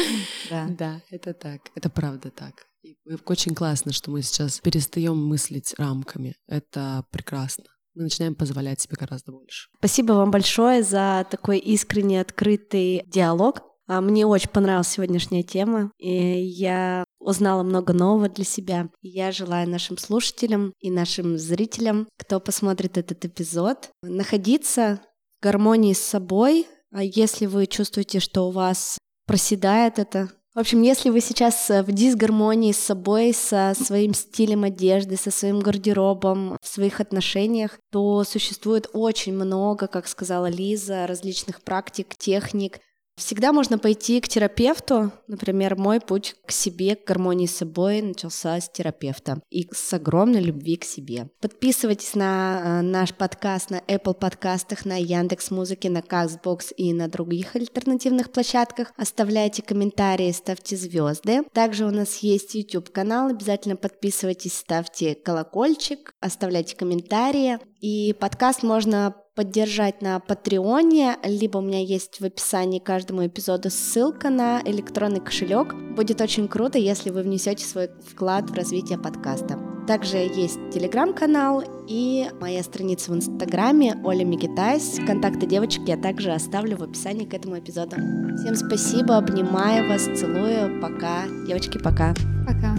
Да, 0.51 1.01
это 1.11 1.33
так, 1.33 1.63
это 1.75 1.89
правда 1.89 2.31
так. 2.31 2.67
И 2.83 2.95
очень 3.25 3.55
классно, 3.55 3.93
что 3.93 4.11
мы 4.11 4.21
сейчас 4.21 4.61
перестаем 4.61 5.17
мыслить 5.17 5.75
рамками. 5.79 6.37
Это 6.47 7.07
прекрасно 7.11 7.65
мы 7.95 8.05
начинаем 8.05 8.35
позволять 8.35 8.81
себе 8.81 8.97
гораздо 8.99 9.33
больше. 9.33 9.69
Спасибо 9.79 10.13
вам 10.13 10.31
большое 10.31 10.83
за 10.83 11.27
такой 11.31 11.59
искренний, 11.59 12.19
открытый 12.19 13.03
диалог. 13.07 13.63
А, 13.87 14.01
мне 14.01 14.27
очень 14.27 14.49
понравилась 14.49 14.89
сегодняшняя 14.89 15.43
тема, 15.43 15.93
и 15.99 16.11
я 16.11 17.05
узнала 17.19 17.63
много 17.63 17.93
нового 17.93 18.29
для 18.29 18.45
себя. 18.45 18.89
Я 19.03 19.31
желаю 19.31 19.69
нашим 19.69 19.99
слушателям 19.99 20.73
и 20.81 20.91
нашим 20.91 21.39
зрителям, 21.39 22.09
кто 22.19 22.41
посмотрит 22.41 22.97
этот 22.97 23.25
эпизод, 23.25 23.91
находиться 24.03 25.01
в 25.39 25.45
гармонии 25.45 25.93
с 25.93 26.01
собой. 26.01 26.67
А 26.93 27.03
если 27.03 27.47
вы 27.47 27.67
чувствуете, 27.67 28.21
что 28.21 28.49
у 28.49 28.51
вас 28.51 28.99
проседает 29.27 29.99
это, 29.99 30.31
в 30.55 30.61
общем, 30.61 30.83
если 30.83 31.11
вы 31.11 31.21
сейчас 31.21 31.69
э, 31.69 31.83
в 31.83 31.91
дисгармонии 31.91 32.71
с 32.71 32.79
собой, 32.79 33.35
со 33.35 33.75
своим 33.75 34.15
стилем 34.15 34.63
одежды, 34.63 35.17
со 35.17 35.33
своим 35.33 35.59
гардеробом, 35.59 36.57
в 36.63 36.67
своих 36.67 37.01
отношениях, 37.01 37.79
то 37.91 38.23
существует 38.23 38.89
очень 38.93 39.35
много, 39.35 39.89
как 39.89 40.07
сказала 40.07 40.47
Лиза, 40.47 41.09
различных 41.09 41.61
практик, 41.63 42.15
техник, 42.17 42.79
Всегда 43.17 43.53
можно 43.53 43.79
пойти 43.79 44.21
к 44.21 44.27
терапевту. 44.27 45.13
Например, 45.29 45.77
мой 45.77 46.01
путь 46.01 46.35
к 46.47 46.51
себе, 46.51 46.97
к 46.97 47.07
гармонии 47.07 47.47
с 47.47 47.57
собой 47.57 48.03
начался 48.03 48.61
с 48.61 48.69
терапевта 48.69 49.41
и 49.51 49.69
с 49.73 49.93
огромной 49.93 50.43
любви 50.43 50.77
к 50.77 50.85
себе. 50.85 51.29
Подписывайтесь 51.41 52.15
на 52.17 52.61
э, 52.81 52.83
наш 52.83 53.15
подкаст 53.15 53.71
на 53.71 53.79
Apple 53.87 54.15
подкастах, 54.15 54.85
на 54.85 55.01
Яндекс 55.01 55.53
Музыке, 55.53 55.91
на 55.91 55.99
Castbox 55.99 56.75
и 56.77 56.93
на 56.93 57.07
других 57.07 57.55
альтернативных 57.55 58.33
площадках. 58.33 58.93
Оставляйте 58.97 59.63
комментарии, 59.63 60.33
ставьте 60.33 60.77
звезды. 60.77 61.45
Также 61.53 61.87
у 61.87 61.91
нас 61.93 62.19
есть 62.19 62.57
YouTube 62.57 62.91
канал, 62.91 63.29
обязательно 63.29 63.77
подписывайтесь, 63.77 64.59
ставьте 64.59 65.15
колокольчик, 65.15 66.13
оставляйте 66.21 66.77
комментарии. 66.77 67.59
И 67.81 68.13
подкаст 68.15 68.63
можно 68.63 69.15
поддержать 69.35 70.03
на 70.03 70.21
Патреоне, 70.21 71.17
либо 71.25 71.59
у 71.59 71.61
меня 71.61 71.81
есть 71.81 72.21
в 72.21 72.25
описании 72.25 72.79
каждому 72.79 73.27
эпизоду 73.27 73.71
ссылка 73.71 74.31
на 74.31 74.61
электронный 74.65 75.21
кошелек. 75.21 75.75
Будет 75.75 76.21
очень 76.21 76.49
круто, 76.49 76.79
если 76.79 77.11
вы 77.11 77.23
внесете 77.23 77.65
свой 77.65 77.91
вклад 78.07 78.51
в 78.51 78.55
развитие 78.55 78.99
подкаста. 78.99 79.59
Также 79.87 80.17
есть 80.17 80.59
телеграм-канал 80.73 81.63
и 81.87 82.27
моя 82.41 82.63
страница 82.63 83.13
в 83.13 83.17
инстаграме 83.17 84.01
Оля 84.03 84.25
Микитайс. 84.25 84.99
Контакты 85.07 85.47
девочек 85.47 85.83
я 85.87 85.99
также 85.99 86.33
оставлю 86.33 86.79
в 86.79 86.83
описании 86.83 87.27
к 87.27 87.35
этому 87.35 87.59
эпизоду. 87.59 87.97
Всем 88.39 88.57
спасибо, 88.57 89.19
обнимаю 89.19 89.87
вас, 89.89 90.05
целую. 90.05 90.81
Пока. 90.81 91.25
Девочки, 91.47 91.79
пока. 91.79 92.15
Пока. 92.47 92.75